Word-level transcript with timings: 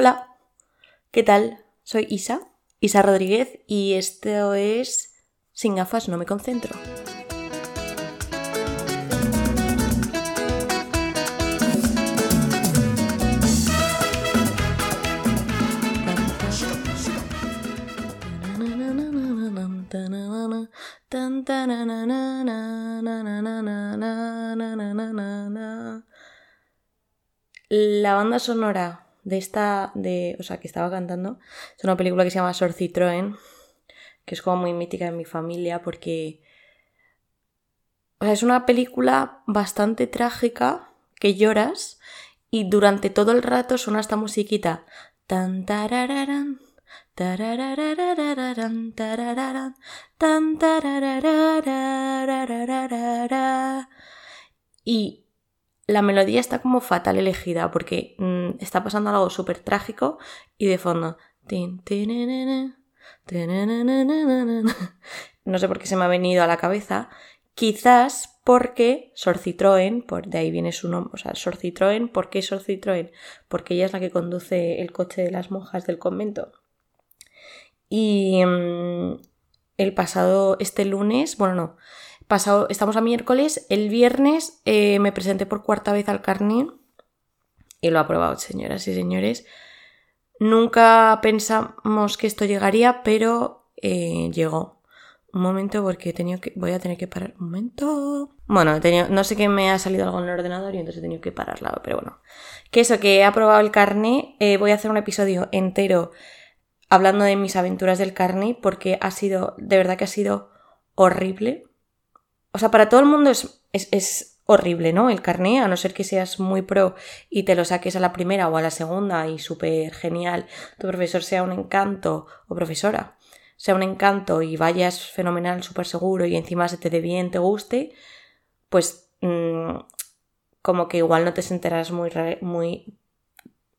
Hola, 0.00 0.34
¿qué 1.10 1.22
tal? 1.22 1.62
Soy 1.82 2.06
Isa, 2.08 2.40
Isa 2.80 3.02
Rodríguez, 3.02 3.60
y 3.66 3.92
esto 3.92 4.54
es 4.54 5.12
Sin 5.52 5.74
gafas 5.74 6.08
no 6.08 6.16
me 6.16 6.24
concentro. 6.24 6.74
La 27.68 28.14
banda 28.14 28.38
sonora 28.38 29.09
de 29.22 29.38
esta, 29.38 29.92
de, 29.94 30.36
o 30.38 30.42
sea, 30.42 30.58
que 30.58 30.66
estaba 30.66 30.90
cantando, 30.90 31.38
es 31.76 31.84
una 31.84 31.96
película 31.96 32.24
que 32.24 32.30
se 32.30 32.36
llama 32.36 32.54
Sor 32.54 32.72
Citroën, 32.72 33.36
que 34.24 34.34
es 34.34 34.42
como 34.42 34.56
muy 34.62 34.72
mítica 34.72 35.06
en 35.06 35.16
mi 35.16 35.24
familia 35.24 35.82
porque 35.82 36.42
es 38.20 38.42
una 38.42 38.66
película 38.66 39.42
bastante 39.46 40.06
trágica 40.06 40.90
que 41.18 41.34
lloras 41.34 41.98
y 42.50 42.68
durante 42.68 43.10
todo 43.10 43.32
el 43.32 43.42
rato 43.42 43.78
suena 43.78 44.00
esta 44.00 44.16
musiquita. 44.16 44.84
Y 54.84 55.24
la 55.90 56.02
melodía 56.02 56.40
está 56.40 56.60
como 56.60 56.80
fatal 56.80 57.18
elegida 57.18 57.70
porque 57.70 58.14
mm, 58.18 58.60
está 58.60 58.82
pasando 58.84 59.10
algo 59.10 59.30
súper 59.30 59.58
trágico 59.58 60.18
y 60.56 60.66
de 60.66 60.78
fondo 60.78 61.16
no 65.44 65.58
sé 65.58 65.68
por 65.68 65.78
qué 65.78 65.86
se 65.86 65.96
me 65.96 66.04
ha 66.04 66.08
venido 66.08 66.42
a 66.42 66.46
la 66.46 66.56
cabeza 66.56 67.10
Quizás 67.60 68.40
porque 68.42 69.12
Sor 69.14 69.36
Citroën, 69.38 70.06
por 70.06 70.26
de 70.26 70.38
ahí 70.38 70.50
viene 70.50 70.72
su 70.72 70.88
nombre, 70.88 71.10
o 71.12 71.16
sea, 71.18 71.34
Sor 71.34 71.58
Citroën, 71.58 72.10
¿por 72.10 72.30
qué 72.30 72.40
Sor? 72.40 72.62
Porque 73.48 73.74
ella 73.74 73.84
es 73.84 73.92
la 73.92 74.00
que 74.00 74.10
conduce 74.10 74.80
el 74.80 74.92
coche 74.92 75.22
de 75.22 75.30
las 75.30 75.50
monjas 75.50 75.86
del 75.86 75.98
convento. 75.98 76.52
Y 77.90 78.42
mm, 78.46 79.20
el 79.76 79.94
pasado, 79.94 80.56
este 80.58 80.86
lunes, 80.86 81.36
bueno, 81.36 81.54
no, 81.54 81.76
pasado, 82.30 82.66
estamos 82.70 82.96
a 82.96 83.02
miércoles, 83.02 83.66
el 83.68 83.90
viernes 83.90 84.62
eh, 84.64 84.98
me 85.00 85.12
presenté 85.12 85.44
por 85.44 85.62
cuarta 85.62 85.92
vez 85.92 86.08
al 86.08 86.22
carnet 86.22 86.68
y 87.82 87.90
lo 87.90 87.98
ha 87.98 88.02
aprobado, 88.02 88.38
señoras 88.38 88.88
y 88.88 88.94
señores. 88.94 89.44
Nunca 90.38 91.18
pensamos 91.20 92.16
que 92.16 92.26
esto 92.26 92.46
llegaría, 92.46 93.02
pero 93.02 93.70
eh, 93.76 94.30
llegó. 94.32 94.80
Un 95.32 95.42
momento 95.42 95.82
porque 95.82 96.10
he 96.10 96.12
tenido 96.12 96.40
que... 96.40 96.52
Voy 96.56 96.72
a 96.72 96.80
tener 96.80 96.96
que 96.96 97.06
parar. 97.06 97.34
Un 97.38 97.46
momento. 97.46 98.36
Bueno, 98.46 98.74
he 98.74 98.80
tenido... 98.80 99.08
no 99.08 99.22
sé 99.22 99.36
qué 99.36 99.48
me 99.48 99.70
ha 99.70 99.78
salido 99.78 100.04
algo 100.04 100.18
en 100.18 100.24
el 100.24 100.30
ordenador 100.30 100.74
y 100.74 100.78
entonces 100.78 100.98
he 100.98 101.02
tenido 101.02 101.20
que 101.20 101.30
pararla, 101.30 101.80
pero 101.84 101.98
bueno. 101.98 102.20
Que 102.70 102.80
eso, 102.80 102.98
que 102.98 103.18
he 103.18 103.24
aprobado 103.24 103.60
el 103.60 103.70
carné. 103.70 104.36
Eh, 104.40 104.56
voy 104.56 104.70
a 104.70 104.74
hacer 104.74 104.90
un 104.90 104.96
episodio 104.96 105.48
entero 105.52 106.12
hablando 106.88 107.24
de 107.24 107.36
mis 107.36 107.54
aventuras 107.56 107.98
del 107.98 108.14
carné 108.14 108.58
porque 108.60 108.98
ha 109.00 109.10
sido, 109.10 109.54
de 109.58 109.76
verdad 109.76 109.96
que 109.96 110.04
ha 110.04 110.08
sido 110.08 110.50
horrible. 110.94 111.69
O 112.52 112.58
sea, 112.58 112.70
para 112.70 112.88
todo 112.88 113.00
el 113.00 113.06
mundo 113.06 113.30
es, 113.30 113.62
es, 113.72 113.88
es 113.92 114.38
horrible, 114.46 114.92
¿no? 114.92 115.10
El 115.10 115.22
carné, 115.22 115.60
a 115.60 115.68
no 115.68 115.76
ser 115.76 115.94
que 115.94 116.04
seas 116.04 116.40
muy 116.40 116.62
pro 116.62 116.94
y 117.28 117.44
te 117.44 117.54
lo 117.54 117.64
saques 117.64 117.96
a 117.96 118.00
la 118.00 118.12
primera 118.12 118.48
o 118.48 118.56
a 118.56 118.62
la 118.62 118.70
segunda 118.70 119.28
y 119.28 119.38
súper 119.38 119.94
genial, 119.94 120.46
tu 120.78 120.88
profesor 120.88 121.22
sea 121.22 121.42
un 121.42 121.52
encanto 121.52 122.26
o 122.48 122.54
profesora 122.54 123.16
sea 123.60 123.74
un 123.74 123.82
encanto 123.82 124.40
y 124.40 124.56
vayas 124.56 125.10
fenomenal, 125.10 125.62
súper 125.62 125.86
seguro 125.86 126.24
y 126.24 126.34
encima 126.34 126.66
se 126.66 126.78
te 126.78 126.88
dé 126.88 127.02
bien, 127.02 127.30
te 127.30 127.38
guste, 127.38 127.92
pues 128.70 129.10
mmm, 129.20 129.80
como 130.62 130.88
que 130.88 130.96
igual 130.96 131.26
no 131.26 131.34
te 131.34 131.42
sentirás 131.42 131.90
muy, 131.90 132.10
muy 132.40 132.96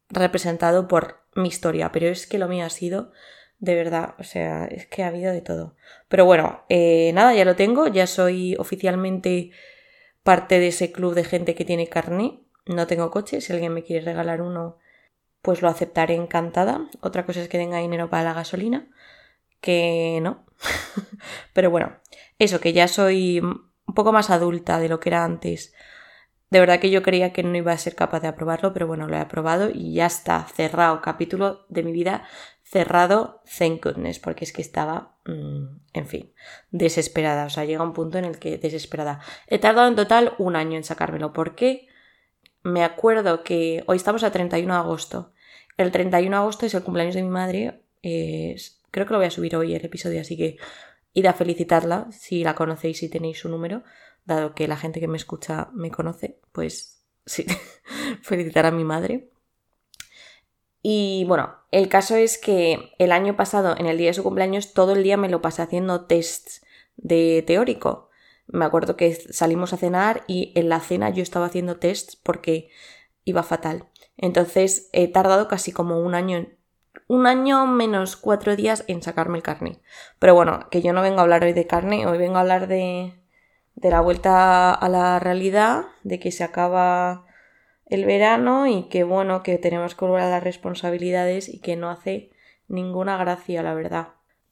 representado 0.09 0.87
por 0.87 1.23
mi 1.33 1.47
historia, 1.47 1.91
pero 1.91 2.09
es 2.09 2.27
que 2.27 2.37
lo 2.37 2.47
mío 2.47 2.63
ha 2.63 2.69
sido 2.69 3.11
de 3.61 3.75
verdad, 3.75 4.15
o 4.17 4.23
sea, 4.23 4.65
es 4.65 4.87
que 4.87 5.03
ha 5.03 5.07
habido 5.07 5.31
de 5.31 5.41
todo. 5.41 5.75
Pero 6.09 6.25
bueno, 6.25 6.65
eh, 6.67 7.11
nada, 7.13 7.33
ya 7.35 7.45
lo 7.45 7.55
tengo, 7.55 7.87
ya 7.87 8.07
soy 8.07 8.55
oficialmente 8.57 9.51
parte 10.23 10.59
de 10.59 10.69
ese 10.69 10.91
club 10.91 11.13
de 11.13 11.23
gente 11.23 11.53
que 11.53 11.63
tiene 11.63 11.87
carne. 11.87 12.41
No 12.65 12.87
tengo 12.87 13.11
coche, 13.11 13.39
si 13.39 13.53
alguien 13.53 13.73
me 13.73 13.83
quiere 13.83 14.03
regalar 14.03 14.41
uno, 14.41 14.77
pues 15.43 15.61
lo 15.61 15.69
aceptaré 15.69 16.15
encantada. 16.15 16.89
Otra 17.01 17.23
cosa 17.25 17.39
es 17.39 17.49
que 17.49 17.59
tenga 17.59 17.77
dinero 17.77 18.09
para 18.09 18.23
la 18.23 18.33
gasolina 18.33 18.89
que 19.61 20.19
no. 20.23 20.43
Pero 21.53 21.69
bueno, 21.69 21.97
eso, 22.39 22.59
que 22.59 22.73
ya 22.73 22.87
soy 22.87 23.39
un 23.41 23.93
poco 23.93 24.11
más 24.11 24.31
adulta 24.31 24.79
de 24.79 24.89
lo 24.89 24.99
que 24.99 25.09
era 25.09 25.23
antes. 25.23 25.71
De 26.49 26.59
verdad 26.59 26.79
que 26.79 26.89
yo 26.89 27.03
creía 27.03 27.31
que 27.31 27.43
no 27.43 27.55
iba 27.55 27.71
a 27.71 27.77
ser 27.77 27.95
capaz 27.95 28.21
de 28.21 28.27
aprobarlo, 28.27 28.73
pero 28.73 28.85
bueno, 28.85 29.07
lo 29.07 29.15
he 29.15 29.19
aprobado 29.19 29.69
y 29.73 29.93
ya 29.93 30.07
está, 30.07 30.45
cerrado. 30.53 31.01
Capítulo 31.01 31.65
de 31.69 31.83
mi 31.83 31.93
vida 31.93 32.27
cerrado, 32.71 33.41
thank 33.57 33.83
goodness, 33.83 34.19
porque 34.19 34.45
es 34.45 34.53
que 34.53 34.61
estaba, 34.61 35.17
mmm, 35.25 35.79
en 35.93 36.07
fin, 36.07 36.33
desesperada. 36.71 37.45
O 37.45 37.49
sea, 37.49 37.65
llega 37.65 37.83
un 37.83 37.93
punto 37.93 38.17
en 38.17 38.25
el 38.25 38.39
que 38.39 38.57
desesperada. 38.57 39.21
He 39.47 39.59
tardado 39.59 39.87
en 39.87 39.95
total 39.95 40.33
un 40.37 40.55
año 40.55 40.77
en 40.77 40.83
sacármelo. 40.83 41.33
¿Por 41.33 41.55
qué? 41.55 41.87
Me 42.63 42.83
acuerdo 42.83 43.43
que 43.43 43.83
hoy 43.87 43.97
estamos 43.97 44.23
a 44.23 44.31
31 44.31 44.73
de 44.73 44.79
agosto. 44.79 45.33
El 45.77 45.91
31 45.91 46.35
de 46.35 46.41
agosto 46.41 46.65
es 46.65 46.73
el 46.73 46.83
cumpleaños 46.83 47.15
de 47.15 47.23
mi 47.23 47.29
madre. 47.29 47.81
Es 48.01 48.81
Creo 48.91 49.05
que 49.05 49.13
lo 49.13 49.19
voy 49.19 49.27
a 49.27 49.31
subir 49.31 49.55
hoy 49.55 49.73
el 49.73 49.85
episodio, 49.85 50.19
así 50.21 50.37
que 50.37 50.57
id 51.13 51.25
a 51.25 51.33
felicitarla 51.33 52.11
si 52.11 52.43
la 52.43 52.55
conocéis 52.55 53.01
y 53.03 53.09
tenéis 53.09 53.39
su 53.39 53.49
número, 53.49 53.83
dado 54.25 54.53
que 54.53 54.67
la 54.67 54.77
gente 54.77 54.99
que 54.99 55.07
me 55.07 55.17
escucha 55.17 55.69
me 55.73 55.89
conoce, 55.89 56.39
pues 56.51 57.01
sí, 57.25 57.45
felicitar 58.21 58.65
a 58.65 58.71
mi 58.71 58.83
madre. 58.83 59.29
Y 60.81 61.25
bueno, 61.27 61.55
el 61.71 61.89
caso 61.89 62.15
es 62.15 62.37
que 62.37 62.93
el 62.97 63.11
año 63.11 63.35
pasado, 63.35 63.75
en 63.77 63.85
el 63.85 63.97
día 63.97 64.07
de 64.07 64.13
su 64.13 64.23
cumpleaños, 64.23 64.73
todo 64.73 64.93
el 64.93 65.03
día 65.03 65.17
me 65.17 65.29
lo 65.29 65.41
pasé 65.41 65.61
haciendo 65.61 66.05
tests 66.05 66.65
de 66.97 67.43
teórico. 67.45 68.09
Me 68.47 68.65
acuerdo 68.65 68.97
que 68.97 69.13
salimos 69.13 69.73
a 69.73 69.77
cenar 69.77 70.23
y 70.27 70.51
en 70.55 70.69
la 70.69 70.79
cena 70.79 71.09
yo 71.09 71.23
estaba 71.23 71.45
haciendo 71.45 71.77
tests 71.77 72.15
porque 72.15 72.69
iba 73.23 73.43
fatal. 73.43 73.89
Entonces 74.17 74.89
he 74.91 75.07
tardado 75.07 75.47
casi 75.47 75.71
como 75.71 75.99
un 75.99 76.15
año 76.15 76.47
un 77.07 77.27
año 77.27 77.67
menos 77.67 78.15
cuatro 78.15 78.55
días 78.55 78.83
en 78.87 79.01
sacarme 79.01 79.37
el 79.37 79.43
carne. 79.43 79.81
Pero 80.19 80.33
bueno, 80.33 80.67
que 80.69 80.81
yo 80.81 80.93
no 80.93 81.01
vengo 81.01 81.19
a 81.19 81.23
hablar 81.23 81.43
hoy 81.43 81.53
de 81.53 81.67
carne, 81.67 82.05
hoy 82.07 82.17
vengo 82.17 82.37
a 82.37 82.41
hablar 82.41 82.67
de, 82.67 83.13
de 83.75 83.89
la 83.89 84.01
vuelta 84.01 84.73
a 84.73 84.89
la 84.89 85.19
realidad, 85.19 85.85
de 86.03 86.19
que 86.19 86.31
se 86.31 86.43
acaba 86.43 87.25
el 87.91 88.05
verano 88.05 88.67
y 88.67 88.83
que 88.89 89.03
bueno, 89.03 89.43
que 89.43 89.57
tenemos 89.57 89.93
que 89.93 90.05
volver 90.05 90.23
a 90.23 90.29
las 90.29 90.43
responsabilidades 90.43 91.47
y 91.47 91.59
que 91.59 91.75
no 91.75 91.89
hace 91.89 92.31
ninguna 92.67 93.17
gracia, 93.17 93.61
la 93.61 93.73
verdad. 93.73 94.09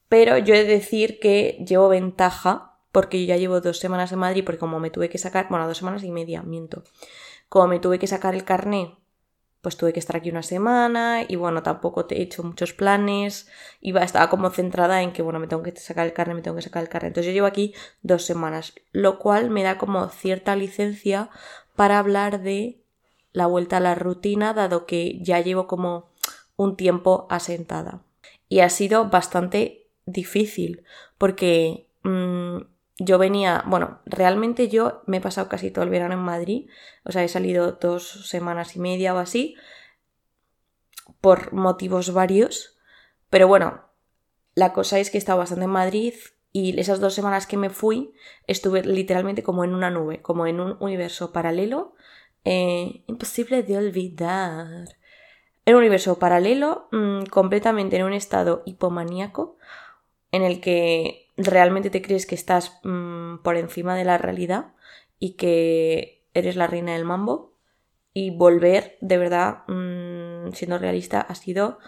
Pero 0.07 0.37
yo 0.37 0.53
he 0.53 0.63
de 0.63 0.73
decir 0.73 1.19
que 1.19 1.63
llevo 1.67 1.89
ventaja, 1.89 2.77
porque 2.91 3.19
yo 3.19 3.27
ya 3.27 3.37
llevo 3.37 3.61
dos 3.61 3.79
semanas 3.79 4.11
en 4.11 4.19
Madrid, 4.19 4.43
porque 4.45 4.59
como 4.59 4.79
me 4.79 4.89
tuve 4.91 5.09
que 5.09 5.17
sacar, 5.17 5.47
bueno, 5.49 5.67
dos 5.67 5.77
semanas 5.77 6.03
y 6.03 6.11
media, 6.11 6.43
miento. 6.43 6.83
Como 7.47 7.67
me 7.67 7.79
tuve 7.79 7.97
que 7.97 8.07
sacar 8.07 8.35
el 8.35 8.43
carné 8.43 8.99
pues 9.61 9.75
tuve 9.75 9.91
que 9.91 9.99
estar 9.99 10.15
aquí 10.15 10.29
una 10.29 10.43
semana 10.43 11.25
y 11.27 11.35
bueno, 11.35 11.63
tampoco 11.63 12.05
te 12.05 12.17
he 12.17 12.21
hecho 12.21 12.43
muchos 12.43 12.73
planes, 12.73 13.49
iba, 13.81 14.03
estaba 14.03 14.29
como 14.29 14.49
centrada 14.51 15.01
en 15.01 15.11
que 15.11 15.21
bueno, 15.21 15.39
me 15.39 15.47
tengo 15.47 15.63
que 15.63 15.75
sacar 15.75 16.05
el 16.05 16.13
carne, 16.13 16.33
me 16.33 16.41
tengo 16.41 16.55
que 16.55 16.63
sacar 16.63 16.81
el 16.81 16.89
carne. 16.89 17.09
Entonces 17.09 17.27
yo 17.27 17.33
llevo 17.33 17.47
aquí 17.47 17.73
dos 18.01 18.25
semanas, 18.25 18.73
lo 18.91 19.19
cual 19.19 19.49
me 19.49 19.63
da 19.63 19.77
como 19.77 20.07
cierta 20.09 20.55
licencia 20.55 21.29
para 21.75 21.99
hablar 21.99 22.41
de 22.41 22.81
la 23.31 23.47
vuelta 23.47 23.77
a 23.77 23.81
la 23.81 23.95
rutina, 23.95 24.53
dado 24.53 24.85
que 24.85 25.19
ya 25.21 25.39
llevo 25.39 25.67
como 25.67 26.09
un 26.55 26.75
tiempo 26.75 27.27
asentada. 27.29 28.03
Y 28.47 28.59
ha 28.59 28.69
sido 28.69 29.09
bastante 29.09 29.87
difícil, 30.05 30.83
porque 31.17 31.87
mmm, 32.03 32.57
yo 32.97 33.17
venía, 33.17 33.63
bueno, 33.65 33.99
realmente 34.05 34.67
yo 34.67 35.01
me 35.05 35.17
he 35.17 35.21
pasado 35.21 35.47
casi 35.47 35.71
todo 35.71 35.83
el 35.83 35.89
verano 35.89 36.15
en 36.15 36.19
Madrid, 36.19 36.69
o 37.05 37.11
sea, 37.11 37.23
he 37.23 37.29
salido 37.29 37.73
dos 37.73 38.27
semanas 38.27 38.75
y 38.75 38.79
media 38.79 39.13
o 39.13 39.17
así, 39.17 39.55
por 41.21 41.53
motivos 41.53 42.13
varios, 42.13 42.77
pero 43.29 43.47
bueno, 43.47 43.85
la 44.53 44.73
cosa 44.73 44.99
es 44.99 45.09
que 45.09 45.17
he 45.17 45.19
estado 45.19 45.39
bastante 45.39 45.65
en 45.65 45.71
Madrid 45.71 46.13
y 46.51 46.77
esas 46.79 46.99
dos 46.99 47.13
semanas 47.13 47.47
que 47.47 47.57
me 47.57 47.69
fui 47.69 48.13
estuve 48.47 48.83
literalmente 48.83 49.43
como 49.43 49.63
en 49.63 49.73
una 49.73 49.91
nube, 49.91 50.21
como 50.21 50.47
en 50.47 50.59
un 50.59 50.75
universo 50.79 51.31
paralelo, 51.31 51.93
eh, 52.45 53.03
imposible 53.07 53.63
de 53.63 53.77
olvidar. 53.77 54.97
En 55.65 55.75
un 55.75 55.81
universo 55.81 56.19
paralelo, 56.19 56.87
mmm, 56.91 57.23
completamente 57.25 57.97
en 57.97 58.03
un 58.03 58.13
estado 58.13 58.63
hipomaníaco, 58.65 59.57
en 60.31 60.43
el 60.43 60.61
que 60.61 61.27
realmente 61.37 61.89
te 61.89 62.01
crees 62.01 62.25
que 62.25 62.35
estás 62.35 62.79
mmm, 62.83 63.37
por 63.43 63.55
encima 63.55 63.95
de 63.95 64.05
la 64.05 64.17
realidad 64.17 64.73
y 65.19 65.33
que 65.33 66.23
eres 66.33 66.55
la 66.55 66.67
reina 66.67 66.93
del 66.93 67.05
mambo 67.05 67.53
y 68.13 68.31
volver 68.31 68.97
de 69.01 69.17
verdad 69.17 69.63
mmm, 69.67 70.51
siendo 70.53 70.77
realista, 70.77 71.21
ha 71.21 71.35
sido 71.35 71.79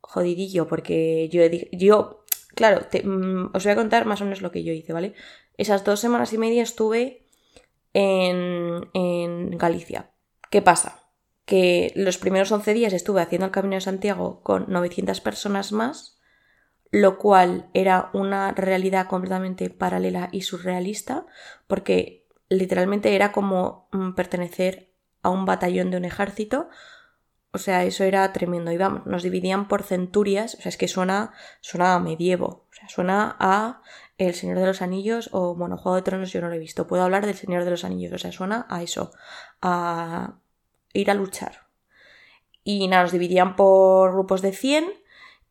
jodidillo, 0.00 0.66
porque 0.66 1.28
yo, 1.30 1.42
yo 1.72 2.24
claro, 2.54 2.86
mm, 3.04 3.50
os 3.54 3.64
voy 3.64 3.72
a 3.72 3.76
contar 3.76 4.06
más 4.06 4.20
o 4.20 4.24
menos 4.24 4.42
lo 4.42 4.50
que 4.50 4.64
yo 4.64 4.72
hice, 4.72 4.92
¿vale? 4.92 5.14
Esas 5.56 5.84
dos 5.84 6.00
semanas 6.00 6.32
y 6.32 6.38
media 6.38 6.62
estuve 6.62 7.23
en, 7.94 9.56
Galicia. 9.56 10.10
¿Qué 10.50 10.60
pasa? 10.60 11.10
Que 11.46 11.92
los 11.96 12.18
primeros 12.18 12.52
11 12.52 12.74
días 12.74 12.92
estuve 12.92 13.22
haciendo 13.22 13.46
el 13.46 13.52
Camino 13.52 13.76
de 13.76 13.80
Santiago 13.80 14.42
con 14.42 14.66
900 14.68 15.20
personas 15.20 15.72
más, 15.72 16.18
lo 16.90 17.18
cual 17.18 17.70
era 17.74 18.10
una 18.12 18.52
realidad 18.52 19.08
completamente 19.08 19.70
paralela 19.70 20.28
y 20.32 20.42
surrealista, 20.42 21.26
porque 21.66 22.26
literalmente 22.48 23.14
era 23.14 23.32
como 23.32 23.88
mm, 23.92 24.12
pertenecer 24.12 24.92
a 25.22 25.30
un 25.30 25.44
batallón 25.44 25.90
de 25.90 25.96
un 25.96 26.04
ejército, 26.04 26.68
o 27.54 27.58
sea, 27.58 27.84
eso 27.84 28.02
era 28.02 28.32
tremendo. 28.32 28.72
Y 28.72 28.76
vamos, 28.76 29.06
nos 29.06 29.22
dividían 29.22 29.68
por 29.68 29.84
centurias. 29.84 30.56
O 30.56 30.60
sea, 30.60 30.70
es 30.70 30.76
que 30.76 30.88
suena, 30.88 31.32
suena 31.60 31.94
a 31.94 32.00
medievo. 32.00 32.66
O 32.68 32.72
sea, 32.72 32.88
suena 32.88 33.36
a 33.38 33.80
El 34.18 34.34
Señor 34.34 34.58
de 34.58 34.66
los 34.66 34.82
Anillos 34.82 35.28
o, 35.32 35.54
bueno, 35.54 35.76
Juego 35.76 35.96
de 35.96 36.02
Tronos 36.02 36.32
yo 36.32 36.40
no 36.40 36.48
lo 36.48 36.54
he 36.54 36.58
visto. 36.58 36.86
Puedo 36.86 37.02
hablar 37.02 37.26
del 37.26 37.34
Señor 37.34 37.64
de 37.64 37.70
los 37.70 37.84
Anillos. 37.84 38.12
O 38.12 38.18
sea, 38.18 38.32
suena 38.32 38.66
a 38.68 38.82
eso. 38.82 39.10
A 39.60 40.34
ir 40.92 41.10
a 41.10 41.14
luchar. 41.14 41.66
Y 42.62 42.88
nada, 42.88 43.02
nos 43.02 43.12
dividían 43.12 43.56
por 43.56 44.12
grupos 44.12 44.40
de 44.40 44.52
100 44.52 44.84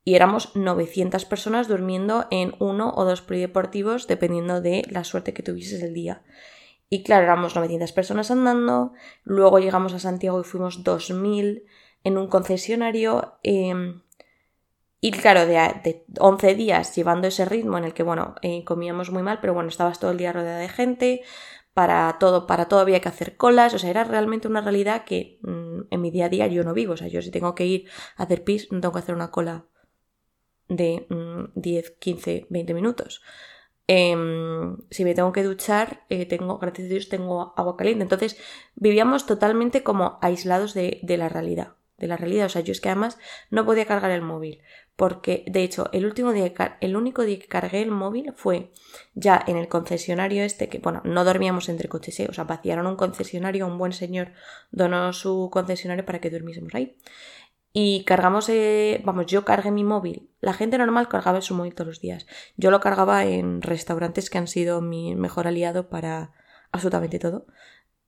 y 0.05 0.15
éramos 0.15 0.55
900 0.55 1.25
personas 1.25 1.67
durmiendo 1.67 2.25
en 2.31 2.55
uno 2.59 2.91
o 2.95 3.05
dos 3.05 3.21
polideportivos 3.21 4.07
dependiendo 4.07 4.61
de 4.61 4.83
la 4.89 5.03
suerte 5.03 5.33
que 5.33 5.43
tuvieses 5.43 5.81
el 5.83 5.93
día. 5.93 6.23
Y 6.89 7.03
claro, 7.03 7.23
éramos 7.23 7.55
900 7.55 7.91
personas 7.91 8.29
andando, 8.31 8.93
luego 9.23 9.59
llegamos 9.59 9.93
a 9.93 9.99
Santiago 9.99 10.41
y 10.41 10.43
fuimos 10.43 10.83
2000, 10.83 11.65
en 12.03 12.17
un 12.17 12.27
concesionario. 12.27 13.35
Em, 13.43 14.01
y 15.05 15.11
claro, 15.11 15.45
de, 15.45 16.05
11 16.17 16.55
días 16.55 16.95
llevando 16.95 17.27
ese 17.27 17.43
ritmo 17.43 17.77
en 17.77 17.83
el 17.83 17.93
que, 17.93 18.03
bueno, 18.03 18.35
eh, 18.41 18.63
comíamos 18.63 19.11
muy 19.11 19.21
mal, 19.21 19.39
pero 19.41 19.53
bueno, 19.53 19.67
estabas 19.67 19.99
todo 19.99 20.11
el 20.11 20.17
día 20.17 20.31
rodeada 20.31 20.59
de 20.59 20.69
gente, 20.69 21.23
para 21.73 22.15
todo, 22.21 22.47
para 22.47 22.69
todo 22.69 22.79
había 22.79 23.01
que 23.01 23.09
hacer 23.09 23.35
colas, 23.35 23.73
o 23.73 23.79
sea, 23.79 23.89
era 23.89 24.05
realmente 24.05 24.47
una 24.47 24.61
realidad 24.61 25.03
que 25.03 25.39
mm, 25.41 25.87
en 25.91 26.01
mi 26.01 26.09
día 26.09 26.27
a 26.27 26.29
día 26.29 26.47
yo 26.47 26.63
no 26.63 26.73
vivo, 26.73 26.93
o 26.93 26.97
sea, 26.97 27.09
yo 27.09 27.21
si 27.21 27.31
tengo 27.31 27.53
que 27.53 27.65
ir 27.65 27.89
a 28.15 28.23
hacer 28.23 28.45
pis, 28.45 28.71
no 28.71 28.79
tengo 28.79 28.93
que 28.93 28.99
hacer 28.99 29.13
una 29.13 29.29
cola 29.29 29.65
de 30.69 31.05
10, 31.55 31.97
15, 31.99 32.47
20 32.49 32.73
minutos. 32.73 33.21
Em, 33.87 34.77
si 34.89 35.03
me 35.03 35.15
tengo 35.15 35.33
que 35.33 35.43
duchar, 35.43 36.05
eh, 36.07 36.25
tengo, 36.25 36.59
gracias 36.59 36.85
a 36.87 36.89
Dios, 36.89 37.09
tengo 37.09 37.53
agua 37.57 37.75
caliente. 37.75 38.03
Entonces, 38.03 38.37
vivíamos 38.75 39.25
totalmente 39.25 39.83
como 39.83 40.17
aislados 40.21 40.73
de 40.73 41.01
la 41.17 41.27
realidad 41.27 41.75
de 41.97 42.07
la 42.07 42.17
realidad. 42.17 42.45
O 42.45 42.49
sea, 42.49 42.61
yo 42.61 42.71
es 42.71 42.81
que 42.81 42.89
además 42.89 43.17
no 43.49 43.65
podía 43.65 43.85
cargar 43.85 44.11
el 44.11 44.21
móvil. 44.21 44.61
Porque, 44.95 45.43
de 45.47 45.63
hecho, 45.63 45.89
el 45.91 46.05
último 46.05 46.33
día, 46.33 46.53
el 46.79 46.95
único 46.95 47.23
día 47.23 47.39
que 47.39 47.47
cargué 47.47 47.81
el 47.81 47.89
móvil 47.89 48.31
fue 48.35 48.71
ya 49.15 49.43
en 49.47 49.57
el 49.57 49.67
concesionario 49.67 50.43
este, 50.43 50.69
que 50.69 50.77
bueno, 50.79 51.01
no 51.03 51.23
dormíamos 51.23 51.67
entre 51.69 51.89
coches, 51.89 52.19
¿eh? 52.19 52.27
o 52.29 52.33
sea, 52.33 52.43
vaciaron 52.43 52.85
un 52.85 52.95
concesionario, 52.95 53.65
un 53.65 53.79
buen 53.79 53.93
señor 53.93 54.33
donó 54.71 55.11
su 55.11 55.49
concesionario 55.51 56.05
para 56.05 56.19
que 56.19 56.29
durmiésemos 56.29 56.75
ahí. 56.75 56.95
Y 57.75 58.03
cargamos, 58.05 58.49
eh, 58.49 59.01
vamos, 59.03 59.25
yo 59.25 59.43
cargué 59.45 59.71
mi 59.71 59.83
móvil. 59.83 60.29
La 60.41 60.53
gente 60.53 60.77
normal 60.77 61.07
cargaba 61.07 61.41
su 61.41 61.55
móvil 61.55 61.73
todos 61.73 61.87
los 61.87 62.01
días. 62.01 62.27
Yo 62.55 62.69
lo 62.69 62.79
cargaba 62.79 63.25
en 63.25 63.63
restaurantes 63.63 64.29
que 64.29 64.37
han 64.37 64.47
sido 64.47 64.79
mi 64.79 65.15
mejor 65.15 65.47
aliado 65.47 65.89
para 65.89 66.33
absolutamente 66.71 67.17
todo. 67.17 67.47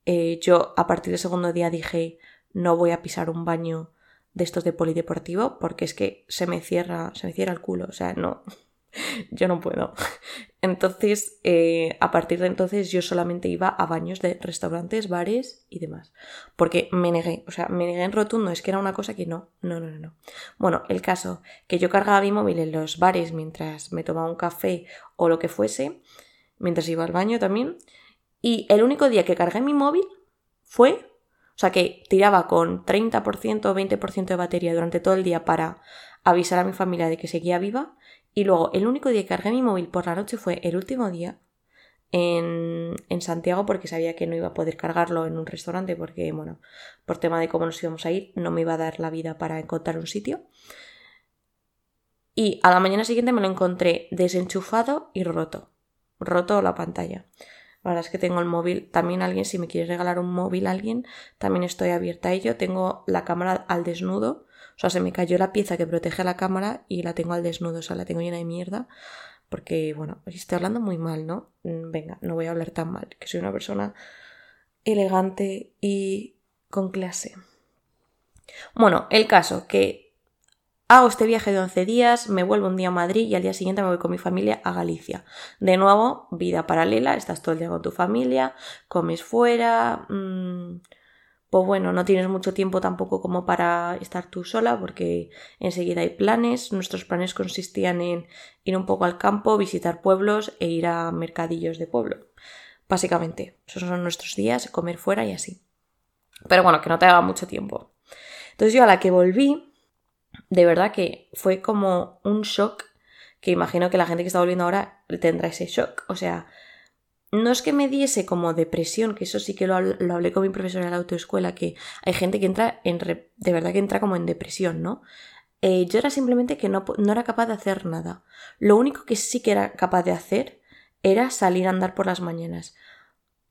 Eh, 0.06 0.40
yo 0.40 0.76
a 0.78 0.86
partir 0.86 1.12
del 1.12 1.20
segundo 1.20 1.52
día 1.52 1.72
dije, 1.72 2.20
no 2.54 2.78
voy 2.78 2.92
a 2.92 3.02
pisar 3.02 3.32
un 3.32 3.44
baño 3.44 3.90
de 4.36 4.44
estos 4.44 4.64
de 4.64 4.74
polideportivo 4.74 5.58
porque 5.60 5.86
es 5.86 5.96
que 5.96 6.26
se 6.28 6.46
me 6.46 6.62
cierra, 6.62 7.12
se 7.16 7.26
me 7.26 7.34
cierra 7.34 7.54
el 7.54 7.62
culo, 7.62 7.86
o 7.90 7.94
sea, 7.94 8.14
no, 8.14 8.44
yo 9.32 9.48
no 9.48 9.60
puedo. 9.60 9.94
Entonces, 10.62 11.40
eh, 11.44 11.98
a 12.00 12.12
partir 12.12 12.40
de 12.40 12.48
entonces 12.48 12.92
yo 12.92 13.04
solamente 13.04 13.48
iba 13.48 13.68
a 13.68 13.86
baños 13.86 14.20
de 14.20 14.40
restaurantes, 14.42 15.10
bares 15.10 15.68
y 15.70 15.78
demás. 15.78 16.12
Porque 16.56 16.90
me 16.92 17.12
negué, 17.12 17.44
o 17.48 17.52
sea, 17.52 17.68
me 17.68 17.86
negué 17.86 18.02
en 18.02 18.12
rotundo, 18.12 18.50
es 18.50 18.64
que 18.64 18.72
era 18.72 18.80
una 18.80 18.94
cosa 18.94 19.16
que 19.16 19.28
no, 19.28 19.50
no, 19.62 19.80
no, 19.80 19.92
no. 20.00 20.16
Bueno, 20.58 20.82
el 20.90 21.04
caso, 21.04 21.44
que 21.68 21.78
yo 21.78 21.92
cargaba 21.92 22.22
mi 22.22 22.32
móvil 22.32 22.58
en 22.58 22.72
los 22.72 22.98
bares 22.98 23.32
mientras 23.32 23.94
me 23.94 24.04
tomaba 24.04 24.28
un 24.28 24.38
café 24.38 24.88
o 25.18 25.30
lo 25.30 25.38
que 25.38 25.50
fuese, 25.50 26.02
mientras 26.58 26.90
iba 26.90 27.04
al 27.04 27.12
baño 27.12 27.38
también, 27.38 27.78
y 28.42 28.66
el 28.70 28.82
único 28.82 29.08
día 29.08 29.24
que 29.24 29.36
cargué 29.36 29.62
mi 29.62 29.76
móvil 29.76 30.06
fue 30.64 31.15
o 31.56 31.58
sea 31.58 31.72
que 31.72 32.04
tiraba 32.10 32.48
con 32.48 32.86
30% 32.86 33.66
o 33.66 33.74
20% 33.74 34.26
de 34.26 34.36
batería 34.36 34.74
durante 34.74 35.00
todo 35.00 35.14
el 35.14 35.24
día 35.24 35.46
para 35.46 35.82
avisar 36.24 36.60
a 36.60 36.66
mi 36.66 36.74
familia 36.74 37.08
de 37.08 37.18
que 37.18 37.30
seguía 37.30 37.60
viva. 37.60 37.96
Y 38.34 38.44
luego 38.44 38.72
el 38.74 38.86
único 38.88 39.08
día 39.08 39.22
que 39.22 39.30
cargué 39.30 39.52
mi 39.52 39.62
móvil 39.62 39.88
por 39.88 40.06
la 40.06 40.16
noche 40.16 40.36
fue 40.36 40.60
el 40.64 40.76
último 40.76 41.10
día 41.10 41.40
en, 42.12 42.96
en, 43.08 43.22
Santiago 43.22 43.66
porque 43.66 43.88
sabía 43.88 44.18
que 44.18 44.28
no 44.28 44.36
iba 44.36 44.48
a 44.48 44.54
poder 44.54 44.76
cargarlo 44.76 45.26
en 45.26 45.38
un 45.38 45.46
restaurante 45.46 45.96
porque, 45.96 46.30
bueno, 46.34 46.60
por 47.06 47.20
tema 47.20 47.40
de 47.40 47.48
cómo 47.48 47.66
nos 47.66 47.82
íbamos 47.82 48.06
a 48.06 48.12
ir, 48.12 48.34
no 48.36 48.52
me 48.52 48.62
iba 48.62 48.74
a 48.74 48.78
dar 48.78 49.00
la 49.00 49.10
vida 49.10 49.38
para 49.38 49.58
encontrar 49.60 49.98
un 49.98 50.08
sitio. 50.08 50.42
Y 52.36 52.60
a 52.64 52.72
la 52.72 52.82
mañana 52.82 53.06
siguiente 53.06 53.32
me 53.32 53.40
lo 53.40 53.50
encontré 53.50 54.10
desenchufado 54.12 55.10
y 55.14 55.24
roto. 55.24 55.70
Roto 56.20 56.62
la 56.62 56.76
pantalla. 56.76 57.28
La 57.86 57.92
verdad 57.92 58.06
es 58.06 58.12
que 58.12 58.18
tengo 58.18 58.40
el 58.40 58.48
móvil, 58.48 58.90
también 58.90 59.22
alguien, 59.22 59.46
si 59.46 59.60
me 59.60 59.68
quiere 59.68 59.88
regalar 59.88 60.18
un 60.18 60.34
móvil 60.34 60.66
a 60.66 60.72
alguien, 60.72 61.06
también 61.38 61.64
estoy 61.64 61.92
abierta 61.92 62.30
a 62.30 62.32
ello. 62.34 62.58
Tengo 62.58 63.04
la 63.06 63.24
cámara 63.26 63.64
al 63.68 63.84
desnudo, 63.84 64.48
o 64.76 64.80
sea, 64.80 64.90
se 64.90 65.00
me 65.00 65.12
cayó 65.12 65.38
la 65.38 65.54
pieza 65.54 65.78
que 65.78 65.86
protege 65.86 66.24
la 66.24 66.36
cámara 66.36 66.84
y 66.88 67.04
la 67.04 67.14
tengo 67.14 67.34
al 67.34 67.44
desnudo, 67.44 67.80
o 67.80 67.82
sea, 67.84 67.96
la 67.96 68.06
tengo 68.06 68.22
llena 68.22 68.38
de 68.38 68.46
mierda. 68.46 68.88
Porque, 69.50 69.94
bueno, 69.94 70.24
estoy 70.26 70.56
hablando 70.56 70.80
muy 70.80 70.98
mal, 70.98 71.28
¿no? 71.28 71.52
Mm, 71.62 71.92
venga, 71.92 72.18
no 72.22 72.34
voy 72.34 72.48
a 72.48 72.52
hablar 72.52 72.72
tan 72.72 72.92
mal, 72.92 73.08
que 73.20 73.28
soy 73.28 73.40
una 73.40 73.52
persona 73.52 73.94
elegante 74.84 75.72
y 75.80 76.38
con 76.72 76.90
clase. 76.90 77.36
Bueno, 78.74 79.06
el 79.12 79.28
caso 79.28 79.68
que 79.68 80.05
Hago 80.88 81.08
este 81.08 81.26
viaje 81.26 81.52
de 81.52 81.60
11 81.60 81.84
días, 81.84 82.30
me 82.30 82.44
vuelvo 82.44 82.68
un 82.68 82.76
día 82.76 82.90
a 82.90 82.92
Madrid 82.92 83.26
y 83.28 83.34
al 83.34 83.42
día 83.42 83.54
siguiente 83.54 83.82
me 83.82 83.88
voy 83.88 83.98
con 83.98 84.12
mi 84.12 84.20
familia 84.20 84.62
a 84.64 84.72
Galicia. 84.72 85.26
De 85.60 85.78
nuevo, 85.78 86.28
vida 86.30 86.68
paralela, 86.68 87.16
estás 87.16 87.42
todo 87.42 87.54
el 87.54 87.60
día 87.60 87.70
con 87.70 87.82
tu 87.82 87.90
familia, 87.90 88.54
comes 88.88 89.24
fuera, 89.24 90.06
mmm, 90.10 90.82
pues 91.50 91.66
bueno, 91.66 91.92
no 91.92 92.06
tienes 92.06 92.28
mucho 92.30 92.54
tiempo 92.54 92.82
tampoco 92.82 93.20
como 93.20 93.48
para 93.48 93.98
estar 94.00 94.30
tú 94.30 94.44
sola 94.44 94.80
porque 94.80 95.32
enseguida 95.60 96.02
hay 96.02 96.10
planes. 96.10 96.72
Nuestros 96.72 97.04
planes 97.04 97.34
consistían 97.34 98.02
en 98.02 98.28
ir 98.64 98.78
un 98.78 98.86
poco 98.86 99.06
al 99.06 99.18
campo, 99.18 99.58
visitar 99.58 100.02
pueblos 100.04 100.54
e 100.60 100.68
ir 100.68 100.86
a 100.86 101.12
mercadillos 101.12 101.80
de 101.80 101.88
pueblo. 101.88 102.28
Básicamente, 102.88 103.58
esos 103.66 103.82
son 103.82 104.04
nuestros 104.04 104.36
días, 104.36 104.70
comer 104.70 105.00
fuera 105.00 105.26
y 105.26 105.32
así. 105.32 105.64
Pero 106.48 106.62
bueno, 106.62 106.80
que 106.82 106.90
no 106.90 107.00
te 107.00 107.08
haga 107.08 107.22
mucho 107.22 107.48
tiempo. 107.48 107.92
Entonces 108.52 108.74
yo 108.74 108.84
a 108.84 108.88
la 108.88 109.00
que 109.00 109.10
volví, 109.10 109.65
de 110.50 110.66
verdad 110.66 110.92
que 110.92 111.30
fue 111.34 111.62
como 111.62 112.20
un 112.24 112.42
shock 112.42 112.84
que 113.40 113.52
imagino 113.52 113.90
que 113.90 113.98
la 113.98 114.08
gente 114.08 114.24
que 114.24 114.28
está 114.28 114.40
volviendo 114.40 114.64
ahora 114.64 115.04
tendrá 115.22 115.50
ese 115.50 115.68
shock. 115.68 116.04
O 116.08 116.16
sea, 116.16 116.48
no 117.32 117.52
es 117.52 117.62
que 117.62 117.74
me 117.74 117.88
diese 117.90 118.26
como 118.26 118.54
depresión, 118.54 119.14
que 119.14 119.26
eso 119.26 119.40
sí 119.40 119.54
que 119.54 119.68
lo, 119.68 119.76
hablé 119.76 120.32
con 120.32 120.44
mi 120.44 120.50
profesora 120.50 120.86
de 120.86 120.92
la 120.92 120.98
autoescuela, 120.98 121.54
que 121.54 121.76
hay 122.04 122.14
gente 122.14 122.40
que 122.40 122.48
entra 122.48 122.82
en, 122.84 122.98
de 122.98 123.54
verdad 123.54 123.72
que 123.72 123.80
entra 123.80 124.00
como 124.00 124.16
en 124.16 124.26
depresión, 124.26 124.82
¿no? 124.82 125.02
Eh, 125.62 125.86
yo 125.86 126.00
era 126.00 126.10
simplemente 126.10 126.58
que 126.58 126.70
no, 126.70 126.86
no 126.98 127.12
era 127.12 127.24
capaz 127.24 127.48
de 127.48 127.54
hacer 127.54 127.86
nada. 127.86 128.24
Lo 128.60 128.78
único 128.78 129.06
que 129.06 129.16
sí 129.16 129.42
que 129.42 129.52
era 129.52 129.74
capaz 129.74 130.04
de 130.04 130.12
hacer 130.12 130.62
era 131.04 131.30
salir 131.30 131.68
a 131.68 131.70
andar 131.70 131.94
por 131.94 132.08
las 132.08 132.22
mañanas. 132.22 132.76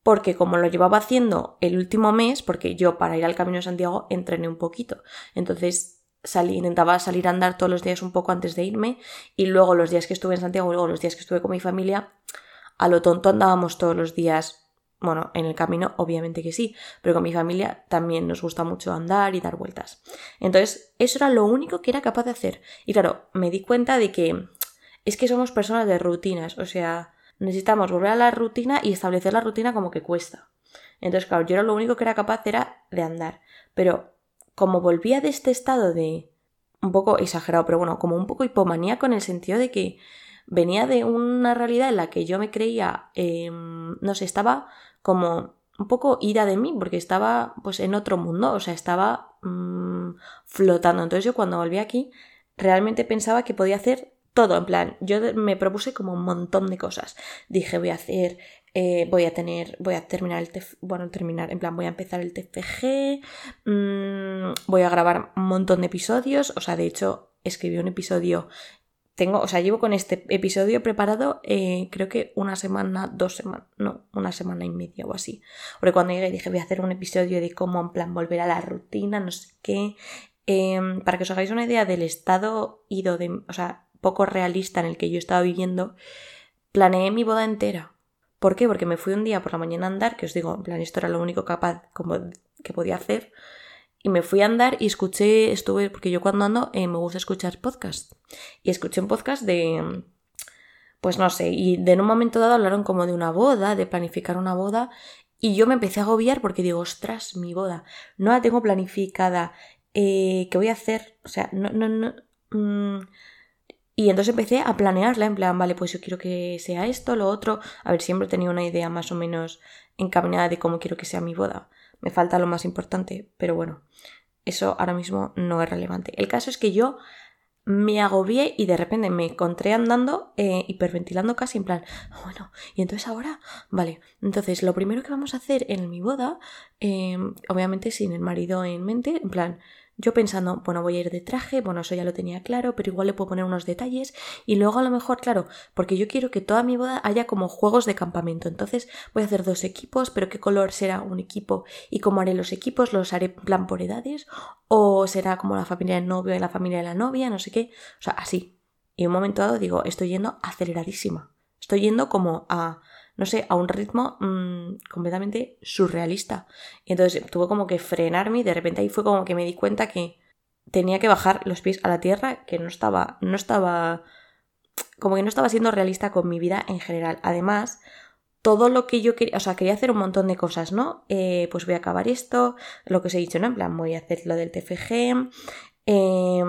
Porque 0.03 0.35
como 0.35 0.57
lo 0.57 0.67
llevaba 0.67 0.97
haciendo 0.97 1.57
el 1.61 1.77
último 1.77 2.11
mes, 2.11 2.41
porque 2.41 2.75
yo 2.75 2.97
para 2.97 3.17
ir 3.17 3.25
al 3.25 3.35
Camino 3.35 3.57
de 3.57 3.63
Santiago 3.63 4.07
entrené 4.09 4.47
un 4.47 4.57
poquito. 4.57 5.03
Entonces 5.33 5.94
intentaba 6.33 6.99
salir 6.99 7.27
a 7.27 7.31
andar 7.31 7.57
todos 7.57 7.69
los 7.69 7.83
días 7.83 8.01
un 8.01 8.11
poco 8.11 8.31
antes 8.31 8.55
de 8.55 8.63
irme 8.63 8.99
y 9.35 9.45
luego 9.45 9.75
los 9.75 9.89
días 9.89 10.07
que 10.07 10.13
estuve 10.13 10.35
en 10.35 10.41
Santiago, 10.41 10.71
luego 10.71 10.87
los 10.87 10.99
días 10.99 11.15
que 11.15 11.21
estuve 11.21 11.41
con 11.41 11.51
mi 11.51 11.59
familia, 11.59 12.13
a 12.77 12.87
lo 12.87 13.01
tonto 13.01 13.29
andábamos 13.29 13.77
todos 13.77 13.95
los 13.95 14.15
días, 14.15 14.69
bueno, 14.99 15.31
en 15.33 15.45
el 15.45 15.55
camino 15.55 15.93
obviamente 15.97 16.43
que 16.43 16.51
sí, 16.51 16.75
pero 17.01 17.13
con 17.13 17.23
mi 17.23 17.33
familia 17.33 17.85
también 17.89 18.27
nos 18.27 18.41
gusta 18.41 18.63
mucho 18.63 18.93
andar 18.93 19.35
y 19.35 19.41
dar 19.41 19.55
vueltas. 19.55 20.01
Entonces, 20.39 20.93
eso 20.99 21.17
era 21.19 21.29
lo 21.29 21.45
único 21.45 21.81
que 21.81 21.91
era 21.91 22.01
capaz 22.01 22.23
de 22.23 22.31
hacer. 22.31 22.61
Y 22.85 22.93
claro, 22.93 23.29
me 23.33 23.51
di 23.51 23.61
cuenta 23.61 23.97
de 23.97 24.11
que 24.11 24.47
es 25.05 25.17
que 25.17 25.27
somos 25.27 25.51
personas 25.51 25.87
de 25.87 25.99
rutinas, 25.99 26.57
o 26.57 26.65
sea, 26.65 27.13
necesitamos 27.39 27.91
volver 27.91 28.11
a 28.11 28.15
la 28.15 28.31
rutina 28.31 28.79
y 28.81 28.93
establecer 28.93 29.33
la 29.33 29.41
rutina 29.41 29.73
como 29.73 29.91
que 29.91 30.01
cuesta. 30.01 30.49
Entonces, 31.01 31.27
claro, 31.27 31.45
yo 31.45 31.55
era 31.55 31.63
lo 31.63 31.73
único 31.73 31.95
que 31.95 32.03
era 32.03 32.15
capaz 32.15 32.41
era 32.45 32.85
de 32.91 33.03
andar, 33.03 33.41
pero 33.73 34.14
como 34.55 34.81
volvía 34.81 35.21
de 35.21 35.29
este 35.29 35.51
estado 35.51 35.93
de 35.93 36.31
un 36.81 36.91
poco 36.91 37.17
exagerado, 37.17 37.65
pero 37.65 37.77
bueno, 37.77 37.99
como 37.99 38.15
un 38.15 38.27
poco 38.27 38.43
hipomaníaco 38.43 39.05
en 39.05 39.13
el 39.13 39.21
sentido 39.21 39.59
de 39.59 39.71
que 39.71 39.97
venía 40.47 40.87
de 40.87 41.03
una 41.03 41.53
realidad 41.53 41.89
en 41.89 41.97
la 41.97 42.09
que 42.09 42.25
yo 42.25 42.39
me 42.39 42.51
creía, 42.51 43.09
em, 43.15 43.97
no 44.01 44.15
sé, 44.15 44.25
estaba 44.25 44.67
como 45.01 45.55
un 45.77 45.87
poco 45.87 46.17
ida 46.21 46.45
de 46.45 46.57
mí, 46.57 46.73
porque 46.77 46.97
estaba 46.97 47.55
pues 47.63 47.79
en 47.79 47.95
otro 47.95 48.17
mundo, 48.17 48.53
o 48.53 48.59
sea, 48.59 48.73
estaba 48.73 49.37
mm, 49.41 50.15
flotando. 50.45 51.03
Entonces 51.03 51.25
yo 51.25 51.33
cuando 51.33 51.57
volví 51.57 51.79
aquí 51.79 52.11
realmente 52.57 53.03
pensaba 53.03 53.43
que 53.43 53.53
podía 53.53 53.75
hacer 53.75 54.13
todo, 54.33 54.57
en 54.57 54.65
plan, 54.65 54.97
yo 55.01 55.19
me 55.33 55.55
propuse 55.57 55.93
como 55.93 56.13
un 56.13 56.23
montón 56.23 56.67
de 56.67 56.77
cosas. 56.77 57.15
Dije, 57.49 57.77
voy 57.77 57.89
a 57.89 57.95
hacer, 57.95 58.37
eh, 58.75 59.07
voy 59.09 59.25
a 59.25 59.33
tener, 59.33 59.75
voy 59.79 59.95
a 59.95 60.07
terminar 60.07 60.43
el 60.43 60.51
TFG, 60.51 60.77
bueno, 60.81 61.09
terminar, 61.09 61.51
en 61.51 61.59
plan, 61.59 61.75
voy 61.75 61.85
a 61.85 61.89
empezar 61.89 62.19
el 62.19 62.33
TFG, 62.33 63.21
mm, 63.65 64.53
voy 64.67 64.81
a 64.83 64.89
grabar 64.89 65.31
un 65.35 65.47
montón 65.47 65.79
de 65.79 65.87
episodios, 65.87 66.53
o 66.55 66.61
sea, 66.61 66.75
de 66.75 66.85
hecho, 66.85 67.31
escribí 67.43 67.77
un 67.77 67.87
episodio 67.87 68.49
tengo, 69.15 69.39
o 69.39 69.47
sea, 69.47 69.61
llevo 69.61 69.79
con 69.79 69.93
este 69.93 70.25
episodio 70.27 70.83
preparado 70.83 71.39
eh, 71.43 71.87
creo 71.89 72.09
que 72.09 72.33
una 72.35 72.57
semana, 72.57 73.07
dos 73.07 73.37
semanas, 73.37 73.67
no, 73.77 74.05
una 74.13 74.33
semana 74.33 74.65
y 74.65 74.69
media 74.69 75.05
o 75.05 75.13
así. 75.13 75.41
Porque 75.79 75.93
cuando 75.93 76.11
llegué 76.11 76.31
dije 76.31 76.49
voy 76.49 76.59
a 76.59 76.63
hacer 76.63 76.81
un 76.81 76.91
episodio 76.91 77.39
de 77.39 77.53
cómo 77.53 77.79
en 77.79 77.91
plan 77.93 78.13
volver 78.13 78.41
a 78.41 78.47
la 78.47 78.59
rutina, 78.59 79.21
no 79.21 79.31
sé 79.31 79.55
qué. 79.61 79.95
Em, 80.47 80.99
para 81.01 81.17
que 81.17 81.23
os 81.23 81.31
hagáis 81.31 81.49
una 81.51 81.63
idea 81.63 81.85
del 81.85 82.01
estado 82.01 82.83
ido 82.89 83.17
de, 83.17 83.29
o 83.47 83.53
sea, 83.53 83.87
poco 84.01 84.25
realista 84.25 84.81
en 84.81 84.87
el 84.87 84.97
que 84.97 85.09
yo 85.09 85.17
estaba 85.17 85.41
viviendo, 85.41 85.95
planeé 86.73 87.09
mi 87.11 87.23
boda 87.23 87.45
entera. 87.45 87.94
¿Por 88.39 88.55
qué? 88.55 88.67
Porque 88.67 88.85
me 88.85 88.97
fui 88.97 89.13
un 89.13 89.23
día 89.23 89.41
por 89.41 89.51
la 89.51 89.57
mañana 89.57 89.87
a 89.87 89.89
andar, 89.89 90.17
que 90.17 90.25
os 90.25 90.33
digo, 90.33 90.53
en 90.55 90.63
plan, 90.63 90.81
esto 90.81 90.99
era 90.99 91.09
lo 91.09 91.21
único 91.21 91.45
capaz 91.45 91.83
como 91.93 92.19
que 92.63 92.73
podía 92.73 92.95
hacer. 92.95 93.31
Y 94.03 94.09
me 94.09 94.21
fui 94.21 94.41
a 94.41 94.45
andar 94.45 94.77
y 94.79 94.85
escuché, 94.85 95.51
estuve, 95.51 95.89
porque 95.89 96.11
yo 96.11 96.21
cuando 96.21 96.45
ando 96.45 96.69
eh, 96.73 96.87
me 96.87 96.97
gusta 96.97 97.17
escuchar 97.17 97.59
podcast. 97.59 98.13
Y 98.61 98.69
escuché 98.69 99.01
un 99.01 99.07
podcast 99.07 99.43
de, 99.43 100.03
pues 101.01 101.17
no 101.17 101.29
sé, 101.29 101.49
y 101.49 101.77
de 101.77 101.93
en 101.93 102.01
un 102.01 102.07
momento 102.07 102.39
dado 102.39 102.53
hablaron 102.53 102.83
como 102.83 103.05
de 103.05 103.13
una 103.13 103.31
boda, 103.31 103.75
de 103.75 103.87
planificar 103.87 104.37
una 104.37 104.53
boda. 104.53 104.89
Y 105.39 105.55
yo 105.55 105.67
me 105.67 105.73
empecé 105.73 105.99
a 105.99 106.03
agobiar 106.03 106.41
porque 106.41 106.63
digo, 106.63 106.79
ostras, 106.79 107.35
mi 107.35 107.53
boda, 107.53 107.83
no 108.17 108.31
la 108.31 108.41
tengo 108.41 108.61
planificada, 108.61 109.53
eh, 109.93 110.49
¿qué 110.51 110.57
voy 110.57 110.67
a 110.67 110.73
hacer? 110.73 111.17
O 111.23 111.27
sea, 111.27 111.49
no, 111.51 111.69
no, 111.69 111.89
no. 111.89 112.13
Mm. 112.51 113.07
Y 113.95 114.09
entonces 114.09 114.33
empecé 114.33 114.59
a 114.59 114.75
planearla, 114.75 115.25
en 115.25 115.35
plan, 115.35 115.57
vale, 115.57 115.73
pues 115.73 115.93
yo 115.93 116.01
quiero 116.01 116.17
que 116.17 116.57
sea 116.59 116.85
esto, 116.85 117.15
lo 117.15 117.27
otro. 117.27 117.59
A 117.83 117.91
ver, 117.91 118.01
siempre 118.01 118.27
he 118.27 118.29
tenido 118.29 118.51
una 118.51 118.65
idea 118.65 118.89
más 118.89 119.11
o 119.11 119.15
menos 119.15 119.61
encaminada 119.97 120.49
de 120.49 120.59
cómo 120.59 120.79
quiero 120.79 120.97
que 120.97 121.05
sea 121.05 121.21
mi 121.21 121.33
boda. 121.33 121.69
Me 122.01 122.11
falta 122.11 122.37
lo 122.37 122.47
más 122.47 122.65
importante, 122.65 123.31
pero 123.37 123.55
bueno, 123.55 123.83
eso 124.43 124.75
ahora 124.79 124.93
mismo 124.93 125.33
no 125.37 125.61
es 125.61 125.69
relevante. 125.69 126.11
El 126.17 126.27
caso 126.27 126.49
es 126.49 126.57
que 126.57 126.73
yo 126.73 126.97
me 127.65 127.99
agobié 127.99 128.53
y 128.57 128.67
de 128.67 128.77
repente 128.77 129.09
me 129.09 129.25
encontré 129.25 129.73
andando, 129.73 130.33
eh, 130.37 130.63
hiperventilando 130.67 131.35
casi 131.35 131.57
en 131.57 131.63
plan, 131.63 131.83
bueno, 132.23 132.51
y 132.75 132.83
entonces 132.83 133.07
ahora, 133.07 133.39
vale, 133.71 134.01
entonces 134.21 134.61
lo 134.61 134.75
primero 134.75 135.01
que 135.01 135.09
vamos 135.09 135.33
a 135.33 135.37
hacer 135.37 135.65
en 135.67 135.89
mi 135.89 135.99
boda, 135.99 136.37
em, 136.79 137.33
obviamente 137.49 137.89
sin 137.89 138.13
el 138.13 138.19
marido 138.19 138.63
en 138.63 138.85
mente, 138.85 139.19
en 139.21 139.29
plan, 139.29 139.59
yo 139.97 140.13
pensando, 140.13 140.61
bueno, 140.65 140.81
voy 140.81 140.97
a 140.97 140.99
ir 141.01 141.09
de 141.09 141.21
traje, 141.21 141.61
bueno, 141.61 141.81
eso 141.81 141.95
ya 141.95 142.03
lo 142.03 142.13
tenía 142.13 142.43
claro, 142.43 142.75
pero 142.75 142.91
igual 142.91 143.07
le 143.07 143.13
puedo 143.13 143.29
poner 143.29 143.45
unos 143.45 143.65
detalles 143.65 144.13
y 144.45 144.55
luego 144.55 144.79
a 144.79 144.83
lo 144.83 144.89
mejor, 144.89 145.19
claro, 145.21 145.47
porque 145.73 145.97
yo 145.97 146.07
quiero 146.07 146.31
que 146.31 146.41
toda 146.41 146.63
mi 146.63 146.75
boda 146.75 146.99
haya 147.03 147.25
como 147.25 147.47
juegos 147.47 147.85
de 147.85 147.95
campamento. 147.95 148.49
Entonces 148.49 148.89
voy 149.13 149.23
a 149.23 149.25
hacer 149.25 149.43
dos 149.43 149.63
equipos, 149.63 150.09
pero 150.09 150.27
qué 150.27 150.39
color 150.39 150.71
será 150.71 151.01
un 151.01 151.19
equipo 151.19 151.63
y 151.89 151.99
cómo 151.99 152.21
haré 152.21 152.33
los 152.33 152.51
equipos, 152.51 152.91
los 152.91 153.13
haré 153.13 153.27
en 153.27 153.35
plan 153.35 153.67
por 153.67 153.81
edades 153.81 154.27
o 154.67 155.07
será 155.07 155.37
como 155.37 155.55
la 155.55 155.65
familia 155.65 155.95
del 155.95 156.07
novio 156.07 156.35
y 156.35 156.39
la 156.39 156.49
familia 156.49 156.79
de 156.79 156.83
la 156.83 156.95
novia, 156.95 157.29
no 157.29 157.39
sé 157.39 157.51
qué, 157.51 157.71
o 157.99 158.01
sea, 158.01 158.13
así. 158.13 158.59
Y 158.97 159.05
un 159.05 159.13
momento 159.13 159.41
dado 159.41 159.59
digo, 159.59 159.83
estoy 159.83 160.09
yendo 160.09 160.39
aceleradísima. 160.41 161.35
Estoy 161.59 161.81
yendo 161.81 162.09
como 162.09 162.45
a 162.49 162.81
no 163.17 163.25
sé, 163.25 163.45
a 163.49 163.55
un 163.55 163.67
ritmo 163.67 164.17
mm, 164.19 164.77
completamente 164.89 165.57
surrealista. 165.61 166.47
Y 166.83 166.93
entonces 166.93 167.25
tuve 167.29 167.47
como 167.47 167.67
que 167.67 167.79
frenarme 167.79 168.39
y 168.39 168.43
de 168.43 168.53
repente 168.53 168.81
ahí 168.81 168.89
fue 168.89 169.03
como 169.03 169.25
que 169.25 169.35
me 169.35 169.45
di 169.45 169.53
cuenta 169.53 169.87
que 169.87 170.19
tenía 170.71 170.99
que 170.99 171.07
bajar 171.07 171.41
los 171.45 171.61
pies 171.61 171.79
a 171.83 171.89
la 171.89 171.99
tierra, 171.99 172.45
que 172.45 172.59
no 172.59 172.67
estaba, 172.67 173.17
no 173.21 173.35
estaba, 173.35 174.03
como 174.99 175.15
que 175.15 175.23
no 175.23 175.29
estaba 175.29 175.49
siendo 175.49 175.71
realista 175.71 176.11
con 176.11 176.27
mi 176.27 176.39
vida 176.39 176.65
en 176.67 176.79
general. 176.79 177.19
Además, 177.23 177.79
todo 178.41 178.69
lo 178.69 178.85
que 178.87 179.01
yo 179.01 179.15
quería, 179.15 179.37
o 179.37 179.39
sea, 179.39 179.55
quería 179.55 179.73
hacer 179.73 179.91
un 179.91 179.97
montón 179.97 180.27
de 180.27 180.35
cosas, 180.35 180.71
¿no? 180.71 181.05
Eh, 181.09 181.47
pues 181.51 181.65
voy 181.65 181.75
a 181.75 181.77
acabar 181.77 182.07
esto, 182.07 182.55
lo 182.85 183.01
que 183.01 183.07
os 183.07 183.13
he 183.15 183.19
dicho, 183.19 183.39
¿no? 183.39 183.47
En 183.47 183.55
plan, 183.55 183.75
voy 183.77 183.95
a 183.95 183.99
hacer 183.99 184.21
lo 184.25 184.35
del 184.35 184.51
TFG, 184.51 185.29
eh, 185.87 186.43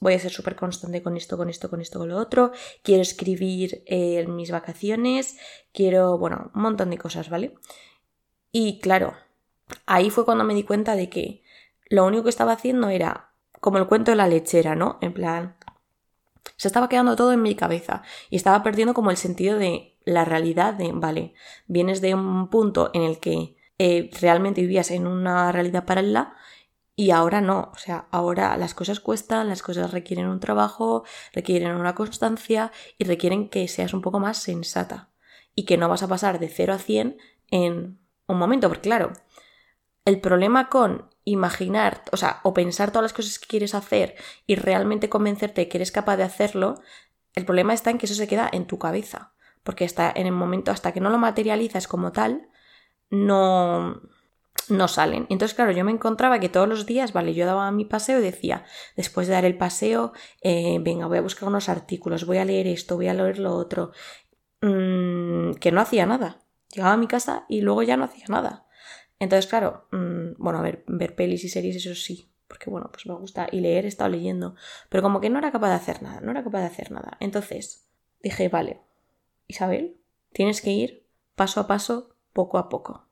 voy 0.00 0.14
a 0.14 0.18
ser 0.18 0.32
súper 0.32 0.56
constante 0.56 1.02
con 1.02 1.16
esto, 1.16 1.36
con 1.36 1.48
esto, 1.50 1.70
con 1.70 1.80
esto, 1.80 1.98
con 1.98 2.08
lo 2.08 2.16
otro, 2.16 2.52
quiero 2.82 3.02
escribir 3.02 3.82
eh, 3.86 4.26
mis 4.26 4.50
vacaciones, 4.50 5.38
quiero, 5.72 6.18
bueno, 6.18 6.50
un 6.54 6.62
montón 6.62 6.90
de 6.90 6.98
cosas, 6.98 7.28
¿vale? 7.28 7.54
Y 8.50 8.80
claro, 8.80 9.14
ahí 9.86 10.10
fue 10.10 10.24
cuando 10.24 10.44
me 10.44 10.54
di 10.54 10.64
cuenta 10.64 10.96
de 10.96 11.10
que 11.10 11.42
lo 11.88 12.06
único 12.06 12.24
que 12.24 12.30
estaba 12.30 12.52
haciendo 12.52 12.88
era 12.88 13.32
como 13.60 13.78
el 13.78 13.86
cuento 13.86 14.10
de 14.10 14.16
la 14.16 14.26
lechera, 14.26 14.74
¿no? 14.74 14.98
En 15.02 15.12
plan, 15.12 15.56
se 16.56 16.68
estaba 16.68 16.88
quedando 16.88 17.14
todo 17.14 17.32
en 17.32 17.42
mi 17.42 17.54
cabeza 17.54 18.02
y 18.30 18.36
estaba 18.36 18.62
perdiendo 18.62 18.94
como 18.94 19.10
el 19.10 19.16
sentido 19.16 19.58
de 19.58 19.98
la 20.04 20.24
realidad 20.24 20.74
de, 20.74 20.90
vale, 20.92 21.34
vienes 21.66 22.00
de 22.00 22.14
un 22.14 22.48
punto 22.48 22.90
en 22.94 23.02
el 23.02 23.18
que 23.18 23.56
eh, 23.78 24.10
realmente 24.20 24.62
vivías 24.62 24.90
en 24.90 25.06
una 25.06 25.52
realidad 25.52 25.84
paralela 25.84 26.34
y 27.00 27.12
ahora 27.12 27.40
no, 27.40 27.70
o 27.72 27.78
sea, 27.78 28.08
ahora 28.10 28.58
las 28.58 28.74
cosas 28.74 29.00
cuestan, 29.00 29.48
las 29.48 29.62
cosas 29.62 29.90
requieren 29.90 30.26
un 30.26 30.38
trabajo, 30.38 31.02
requieren 31.32 31.74
una 31.76 31.94
constancia 31.94 32.72
y 32.98 33.04
requieren 33.04 33.48
que 33.48 33.66
seas 33.68 33.94
un 33.94 34.02
poco 34.02 34.20
más 34.20 34.36
sensata 34.36 35.08
y 35.54 35.64
que 35.64 35.78
no 35.78 35.88
vas 35.88 36.02
a 36.02 36.08
pasar 36.08 36.38
de 36.38 36.50
0 36.50 36.74
a 36.74 36.78
100 36.78 37.16
en 37.50 37.98
un 38.26 38.38
momento, 38.38 38.68
porque 38.68 38.82
claro, 38.82 39.14
el 40.04 40.20
problema 40.20 40.68
con 40.68 41.08
imaginar, 41.24 42.02
o 42.12 42.18
sea, 42.18 42.40
o 42.42 42.52
pensar 42.52 42.90
todas 42.90 43.04
las 43.04 43.14
cosas 43.14 43.38
que 43.38 43.48
quieres 43.48 43.74
hacer 43.74 44.16
y 44.46 44.56
realmente 44.56 45.08
convencerte 45.08 45.70
que 45.70 45.78
eres 45.78 45.92
capaz 45.92 46.18
de 46.18 46.24
hacerlo, 46.24 46.82
el 47.34 47.46
problema 47.46 47.72
está 47.72 47.88
en 47.88 47.96
que 47.96 48.04
eso 48.04 48.14
se 48.14 48.28
queda 48.28 48.46
en 48.52 48.66
tu 48.66 48.78
cabeza, 48.78 49.32
porque 49.62 49.86
está 49.86 50.12
en 50.14 50.26
el 50.26 50.32
momento 50.32 50.70
hasta 50.70 50.92
que 50.92 51.00
no 51.00 51.08
lo 51.08 51.16
materializas 51.16 51.88
como 51.88 52.12
tal, 52.12 52.50
no 53.08 54.02
no 54.68 54.88
salen. 54.88 55.26
Entonces, 55.30 55.54
claro, 55.54 55.72
yo 55.72 55.84
me 55.84 55.92
encontraba 55.92 56.40
que 56.40 56.48
todos 56.48 56.68
los 56.68 56.86
días, 56.86 57.12
vale, 57.12 57.34
yo 57.34 57.46
daba 57.46 57.70
mi 57.72 57.84
paseo 57.84 58.18
y 58.18 58.22
decía, 58.22 58.64
después 58.96 59.26
de 59.26 59.34
dar 59.34 59.44
el 59.44 59.56
paseo, 59.56 60.12
eh, 60.42 60.78
venga, 60.80 61.06
voy 61.06 61.18
a 61.18 61.22
buscar 61.22 61.48
unos 61.48 61.68
artículos, 61.68 62.26
voy 62.26 62.38
a 62.38 62.44
leer 62.44 62.66
esto, 62.66 62.96
voy 62.96 63.08
a 63.08 63.14
leer 63.14 63.38
lo 63.38 63.54
otro, 63.54 63.92
mm, 64.62 65.52
que 65.54 65.72
no 65.72 65.80
hacía 65.80 66.06
nada. 66.06 66.42
Llegaba 66.74 66.94
a 66.94 66.96
mi 66.96 67.06
casa 67.08 67.46
y 67.48 67.62
luego 67.62 67.82
ya 67.82 67.96
no 67.96 68.04
hacía 68.04 68.26
nada. 68.28 68.66
Entonces, 69.18 69.48
claro, 69.48 69.88
mm, 69.92 70.34
bueno, 70.38 70.58
a 70.58 70.62
ver, 70.62 70.84
ver 70.86 71.14
pelis 71.14 71.44
y 71.44 71.48
series, 71.48 71.76
eso 71.76 71.94
sí, 71.94 72.32
porque 72.48 72.70
bueno, 72.70 72.90
pues 72.92 73.06
me 73.06 73.14
gusta, 73.14 73.48
y 73.50 73.60
leer 73.60 73.84
he 73.84 73.88
estado 73.88 74.10
leyendo, 74.10 74.54
pero 74.88 75.02
como 75.02 75.20
que 75.20 75.30
no 75.30 75.38
era 75.38 75.52
capaz 75.52 75.68
de 75.68 75.74
hacer 75.74 76.02
nada, 76.02 76.20
no 76.20 76.30
era 76.30 76.42
capaz 76.44 76.60
de 76.60 76.66
hacer 76.66 76.90
nada. 76.90 77.16
Entonces, 77.20 77.88
dije, 78.22 78.48
vale, 78.48 78.80
Isabel, 79.46 79.98
tienes 80.32 80.62
que 80.62 80.70
ir 80.70 81.06
paso 81.34 81.60
a 81.60 81.66
paso, 81.66 82.16
poco 82.32 82.58
a 82.58 82.68
poco. 82.68 83.09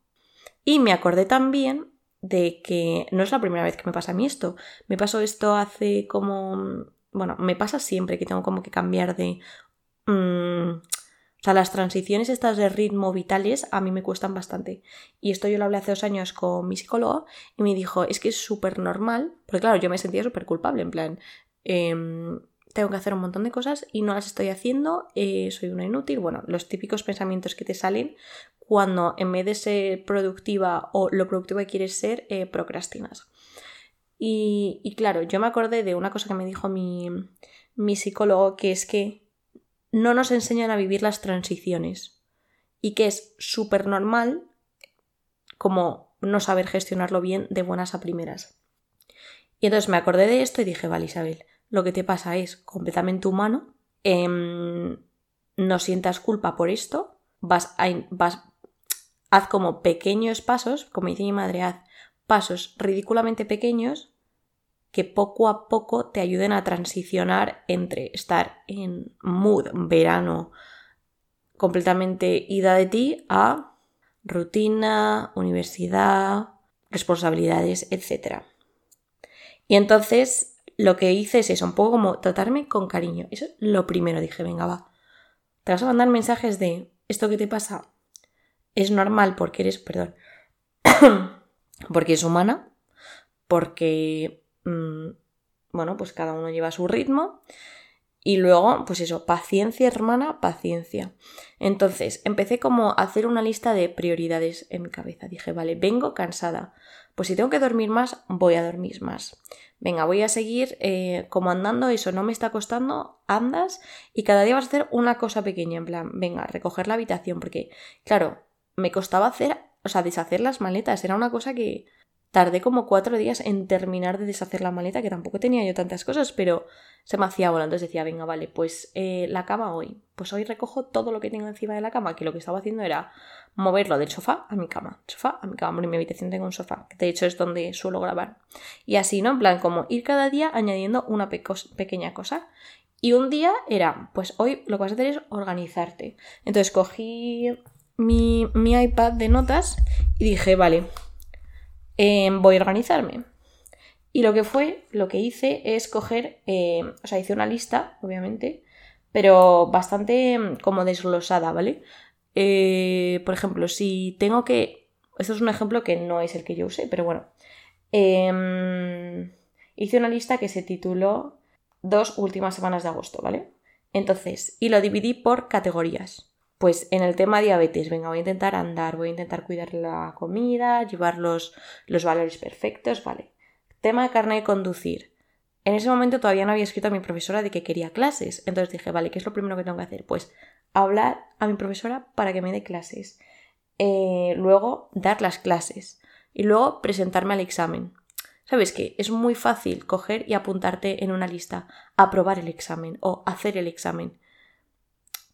Y 0.69 0.81
me 0.81 0.93
acordé 0.93 1.25
también 1.25 1.95
de 2.21 2.61
que 2.63 3.07
no 3.11 3.23
es 3.23 3.31
la 3.31 3.41
primera 3.41 3.65
vez 3.65 3.75
que 3.75 3.85
me 3.87 3.93
pasa 3.93 4.13
a 4.13 4.15
mí 4.15 4.27
esto. 4.27 4.55
Me 4.87 4.99
pasó 4.99 5.23
esto 5.23 5.57
hace 5.57 6.07
como... 6.07 6.85
Bueno, 7.11 7.37
me 7.39 7.57
pasa 7.57 7.79
siempre 7.79 8.19
que 8.19 8.27
tengo 8.27 8.43
como 8.43 8.63
que 8.63 8.71
cambiar 8.71 9.17
de... 9.17 9.41
Mm, 10.05 10.73
o 10.73 11.43
sea, 11.43 11.55
las 11.55 11.73
transiciones 11.73 12.29
estas 12.29 12.59
de 12.59 12.69
ritmo 12.69 13.15
vitales 13.15 13.67
a 13.71 13.81
mí 13.81 13.91
me 13.91 14.03
cuestan 14.03 14.35
bastante. 14.35 14.83
Y 15.23 15.31
esto 15.31 15.49
yo 15.49 15.57
lo 15.57 15.65
hablé 15.65 15.79
hace 15.79 15.93
dos 15.93 16.05
años 16.05 16.35
con 16.35 16.69
mi 16.69 16.77
psicólogo 16.77 17.25
y 17.57 17.63
me 17.63 17.75
dijo, 17.75 18.05
es 18.05 18.21
que 18.21 18.29
es 18.29 18.37
súper 18.37 18.79
normal, 18.79 19.33
porque 19.47 19.61
claro, 19.61 19.81
yo 19.81 19.89
me 19.89 19.97
sentía 19.97 20.23
súper 20.23 20.45
culpable, 20.45 20.83
en 20.83 20.91
plan, 20.91 21.19
em, 21.65 22.41
tengo 22.75 22.91
que 22.91 22.97
hacer 22.97 23.15
un 23.15 23.21
montón 23.21 23.45
de 23.45 23.51
cosas 23.51 23.87
y 23.91 24.03
no 24.03 24.13
las 24.13 24.27
estoy 24.27 24.51
haciendo, 24.51 25.09
eh, 25.15 25.51
soy 25.51 25.71
una 25.71 25.85
inútil, 25.87 26.19
bueno, 26.19 26.43
los 26.47 26.69
típicos 26.69 27.03
pensamientos 27.05 27.55
que 27.55 27.65
te 27.65 27.73
salen 27.73 28.17
cuando 28.69 29.15
en 29.17 29.33
vez 29.33 29.47
de 29.47 29.55
ser 29.55 30.05
productiva 30.05 30.91
o 30.93 31.09
lo 31.11 31.27
productiva 31.27 31.63
que 31.63 31.71
quieres 31.71 31.99
ser, 31.99 32.27
eh, 32.29 32.45
procrastinas. 32.45 33.31
Y, 34.19 34.95
claro, 34.95 35.23
yo 35.23 35.41
me 35.41 35.47
acordé 35.47 35.85
de 35.85 35.95
una 35.95 36.11
cosa 36.11 36.29
que 36.29 36.35
me 36.35 36.45
dijo 36.45 36.69
mi, 36.69 37.09
mi 37.77 37.97
psicólogo, 37.97 38.57
que 38.57 38.71
es 38.71 38.85
que 38.85 39.27
no 39.91 40.13
nos 40.13 40.33
enseñan 40.33 40.71
a 40.71 40.77
vivir 40.77 41.01
las 41.01 41.23
transiciones 41.23 42.21
y 42.83 42.95
que 42.95 43.07
es 43.07 43.35
súper 43.39 43.87
normal 43.87 44.45
como 45.57 46.15
no 46.21 46.39
saber 46.39 46.67
gestionarlo 46.67 47.23
bien 47.23 47.47
de 47.49 47.63
buenas 47.63 47.95
a 47.95 48.01
primeras. 48.01 48.61
Y 49.61 49.67
entonces 49.67 49.89
me 49.89 49.97
acordé 49.97 50.27
de 50.27 50.43
esto 50.43 50.61
y 50.61 50.67
dije, 50.67 50.89
vale 50.89 51.07
Isabel, 51.07 51.43
lo 51.71 51.85
que 51.85 51.93
te 51.93 52.05
pasa 52.05 52.37
es 52.37 52.59
completamente 52.59 53.29
humano, 53.29 53.75
em, 54.03 54.99
no 55.57 55.79
sientas 55.79 56.21
culpa 56.21 56.55
por 56.55 56.69
esto, 56.69 57.19
vas, 57.41 57.75
a, 57.79 57.89
vas 58.11 58.43
haz 59.31 59.49
como 59.49 59.83
pequeños 59.83 60.41
pasos, 60.41 60.85
como 60.87 61.09
dice 61.09 61.23
mi 61.23 61.33
madre, 61.33 61.63
haz 61.63 61.77
pasos 62.27 62.75
ridículamente 62.79 63.45
pequeños 63.45 64.13
que 64.91 65.05
poco 65.05 65.49
a 65.49 65.69
poco 65.69 66.07
te 66.07 66.21
ayuden 66.21 66.53
a 66.53 66.65
transicionar 66.65 67.65
entre 67.69 68.11
estar 68.15 68.63
en 68.67 69.15
mood 69.23 69.69
verano 69.73 70.51
completamente 71.57 72.47
ida 72.49 72.75
de 72.75 72.87
ti 72.87 73.27
a 73.29 73.77
rutina, 74.25 75.33
universidad, 75.35 76.51
responsabilidades, 76.91 77.89
etc. 77.91 78.43
Y 79.67 79.77
entonces 79.77 80.57
lo 80.77 80.97
que 80.97 81.13
hice 81.13 81.41
es 81.41 81.51
eso, 81.51 81.65
un 81.65 81.75
poco 81.75 81.93
como 81.93 82.21
tratarme 82.21 82.69
con 82.69 82.87
cariño. 82.87 83.27
Eso 83.31 83.47
es 83.47 83.55
lo 83.59 83.87
primero, 83.87 84.21
dije, 84.21 84.43
venga, 84.43 84.67
va. 84.67 84.91
Te 85.65 85.73
vas 85.73 85.83
a 85.83 85.87
mandar 85.87 86.09
mensajes 86.09 86.59
de 86.59 86.91
esto 87.09 87.29
que 87.29 87.37
te 87.37 87.49
pasa 87.49 87.91
es 88.79 88.93
normal 88.93 89.35
porque 89.35 89.63
eres, 89.63 89.79
perdón, 89.79 90.15
porque 91.93 92.13
es 92.13 92.23
humana, 92.23 92.71
porque, 93.49 94.45
mm, 94.65 95.09
bueno, 95.73 95.97
pues 95.97 96.13
cada 96.13 96.33
uno 96.33 96.49
lleva 96.49 96.71
su 96.71 96.87
ritmo. 96.87 97.43
Y 98.23 98.37
luego, 98.37 98.85
pues 98.85 99.01
eso, 99.01 99.27
paciencia, 99.27 99.87
hermana, 99.89 100.41
paciencia. 100.41 101.15
Entonces, 101.59 102.21
empecé 102.25 102.59
como 102.59 102.91
a 102.91 103.03
hacer 103.03 103.27
una 103.27 103.43
lista 103.43 103.75
de 103.75 103.89
prioridades 103.89 104.67
en 104.71 104.83
mi 104.83 104.91
cabeza. 104.91 105.29
Dije, 105.29 105.53
vale, 105.53 105.77
vengo 105.77 106.15
cansada. 106.15 106.75
Pues 107.15 107.29
si 107.29 107.37
tengo 107.37 107.51
que 107.51 107.59
dormir 107.59 107.91
más, 107.91 108.25
voy 108.29 108.55
a 108.55 108.65
dormir 108.65 109.03
más. 109.03 109.43
Venga, 109.81 110.05
voy 110.05 110.23
a 110.23 110.29
seguir 110.29 110.77
eh, 110.81 111.27
como 111.31 111.51
andando, 111.51 111.89
eso 111.89 112.13
no 112.13 112.23
me 112.23 112.33
está 112.33 112.51
costando, 112.51 113.23
andas 113.27 113.81
y 114.13 114.25
cada 114.25 114.43
día 114.43 114.57
vas 114.57 114.65
a 114.65 114.69
hacer 114.69 114.89
una 114.91 115.19
cosa 115.19 115.43
pequeña, 115.43 115.79
en 115.79 115.85
plan, 115.85 116.11
venga, 116.15 116.45
recoger 116.47 116.89
la 116.89 116.95
habitación, 116.95 117.39
porque, 117.39 117.71
claro, 118.05 118.43
me 118.79 118.91
costaba 118.91 119.27
hacer, 119.27 119.59
o 119.85 119.89
sea, 119.89 120.03
deshacer 120.03 120.41
las 120.41 120.61
maletas, 120.61 121.05
era 121.05 121.15
una 121.15 121.31
cosa 121.31 121.55
que, 121.55 121.87
Tardé 122.31 122.61
como 122.61 122.87
cuatro 122.87 123.17
días 123.17 123.41
en 123.41 123.67
terminar 123.67 124.19
de 124.19 124.27
deshacer 124.27 124.61
la 124.61 124.71
maleta, 124.71 125.01
que 125.01 125.09
tampoco 125.09 125.41
tenía 125.41 125.65
yo 125.65 125.73
tantas 125.73 126.05
cosas, 126.05 126.31
pero 126.31 126.67
se 127.05 127.17
me 127.17 127.25
hacía 127.25 127.51
bola. 127.51 127.65
Entonces 127.65 127.89
decía, 127.89 128.05
venga, 128.05 128.27
vale, 128.27 128.49
pues 128.49 128.91
eh, 128.95 129.27
la 129.31 129.47
cama 129.47 129.75
hoy. 129.75 130.03
Pues 130.15 130.35
hoy 130.35 130.45
recojo 130.45 130.85
todo 130.85 131.11
lo 131.11 131.21
que 131.21 131.31
tengo 131.31 131.49
encima 131.49 131.75
de 131.75 131.81
la 131.81 131.91
cama, 131.91 132.17
que 132.17 132.27
lo 132.27 132.33
que 132.33 132.39
estaba 132.39 132.59
haciendo 132.59 132.83
era 132.83 133.13
moverlo 133.55 133.97
del 133.97 134.11
sofá 134.11 134.47
a 134.51 134.57
mi 134.57 134.69
cama. 134.69 135.01
Sofá 135.07 135.39
a 135.41 135.47
mi 135.47 135.57
cama, 135.57 135.83
en 135.83 135.89
mi 135.89 135.97
habitación 135.97 136.29
tengo 136.29 136.45
un 136.45 136.53
sofá, 136.53 136.87
que 136.91 136.97
de 136.99 137.09
hecho 137.09 137.25
es 137.25 137.39
donde 137.39 137.73
suelo 137.73 137.99
grabar. 137.99 138.37
Y 138.85 138.97
así, 138.97 139.23
¿no? 139.23 139.31
En 139.31 139.39
plan, 139.39 139.59
como 139.59 139.87
ir 139.89 140.03
cada 140.03 140.29
día 140.29 140.51
añadiendo 140.53 141.05
una 141.09 141.31
pequeña 141.31 142.13
cosa. 142.13 142.49
Y 143.01 143.15
un 143.15 143.31
día 143.31 143.53
era, 143.69 144.11
pues 144.13 144.35
hoy 144.37 144.65
lo 144.67 144.77
que 144.77 144.83
vas 144.83 144.93
a 144.93 144.95
hacer 144.95 145.07
es 145.07 145.21
organizarte. 145.31 146.19
Entonces 146.45 146.71
cogí 146.73 147.57
mi, 147.99 148.49
mi 148.55 148.81
iPad 148.81 149.13
de 149.13 149.29
notas 149.29 149.77
y 150.19 150.25
dije, 150.25 150.57
vale, 150.57 150.85
Em, 151.99 152.43
voy 152.43 152.57
a 152.57 152.61
organizarme. 152.61 153.25
Y 154.13 154.23
lo 154.23 154.33
que 154.33 154.45
fue, 154.45 154.87
lo 154.93 155.09
que 155.09 155.19
hice 155.19 155.63
es 155.65 155.89
coger, 155.89 156.41
em, 156.47 156.95
o 157.03 157.07
sea, 157.07 157.19
hice 157.19 157.33
una 157.35 157.47
lista, 157.47 157.99
obviamente, 158.03 158.63
pero 159.13 159.67
bastante 159.69 160.35
em, 160.35 160.57
como 160.57 160.85
desglosada, 160.85 161.53
¿vale? 161.53 161.83
Eh, 162.35 163.23
por 163.27 163.35
ejemplo, 163.35 163.69
si 163.69 164.17
tengo 164.21 164.45
que... 164.45 164.89
Esto 165.19 165.35
es 165.35 165.41
un 165.41 165.49
ejemplo 165.49 165.83
que 165.85 165.97
no 165.97 166.21
es 166.21 166.35
el 166.37 166.45
que 166.45 166.55
yo 166.55 166.67
usé, 166.67 166.87
pero 166.89 167.05
bueno. 167.05 167.27
hice 169.77 169.99
una 169.99 170.09
lista 170.09 170.39
que 170.39 170.49
se 170.49 170.63
tituló 170.63 171.37
Dos 171.83 172.19
últimas 172.19 172.57
semanas 172.57 172.83
de 172.83 172.89
agosto, 172.89 173.23
¿vale? 173.23 173.53
Entonces, 173.93 174.57
y 174.61 174.69
lo 174.69 174.81
dividí 174.81 175.15
por 175.15 175.49
categorías. 175.49 176.28
Pues 176.59 176.89
en 176.91 177.05
el 177.05 177.15
tema 177.15 177.41
diabetes, 177.41 177.89
venga, 177.89 178.09
voy 178.09 178.19
a 178.19 178.21
intentar 178.21 178.57
andar, 178.57 178.97
voy 178.97 179.09
a 179.09 179.11
intentar 179.13 179.45
cuidar 179.45 179.75
la 179.75 180.15
comida, 180.17 180.83
llevar 180.83 181.19
los, 181.19 181.55
los 181.87 182.05
valores 182.05 182.37
perfectos, 182.37 183.05
vale. 183.05 183.33
Tema 183.81 184.03
de 184.03 184.11
carne 184.11 184.35
de 184.35 184.43
conducir. 184.43 185.15
En 185.65 185.75
ese 185.75 185.89
momento 185.89 186.19
todavía 186.19 186.45
no 186.45 186.53
había 186.53 186.65
escrito 186.65 186.89
a 186.89 186.91
mi 186.91 186.99
profesora 186.99 187.43
de 187.43 187.53
que 187.53 187.63
quería 187.63 187.91
clases. 187.91 188.43
Entonces 188.47 188.73
dije, 188.73 188.91
vale, 188.91 189.13
¿qué 189.13 189.21
es 189.21 189.25
lo 189.25 189.33
primero 189.33 189.57
que 189.57 189.63
tengo 189.63 189.77
que 189.77 189.85
hacer? 189.85 190.05
Pues 190.05 190.33
hablar 190.73 191.27
a 191.39 191.47
mi 191.47 191.55
profesora 191.55 192.09
para 192.17 192.33
que 192.33 192.43
me 192.43 192.51
dé 192.51 192.65
clases. 192.65 193.21
Eh, 193.79 194.35
luego 194.37 194.91
dar 194.95 195.23
las 195.23 195.39
clases. 195.39 196.01
Y 196.33 196.43
luego 196.43 196.83
presentarme 196.83 197.35
al 197.35 197.41
examen. 197.41 197.93
¿Sabes 198.45 198.73
qué? 198.73 198.97
Es 198.99 199.11
muy 199.11 199.35
fácil 199.35 199.87
coger 199.87 200.25
y 200.27 200.35
apuntarte 200.35 201.05
en 201.05 201.13
una 201.13 201.29
lista, 201.29 201.69
aprobar 201.97 202.39
el 202.39 202.49
examen 202.49 202.99
o 203.01 203.23
hacer 203.27 203.57
el 203.59 203.69
examen 203.69 204.19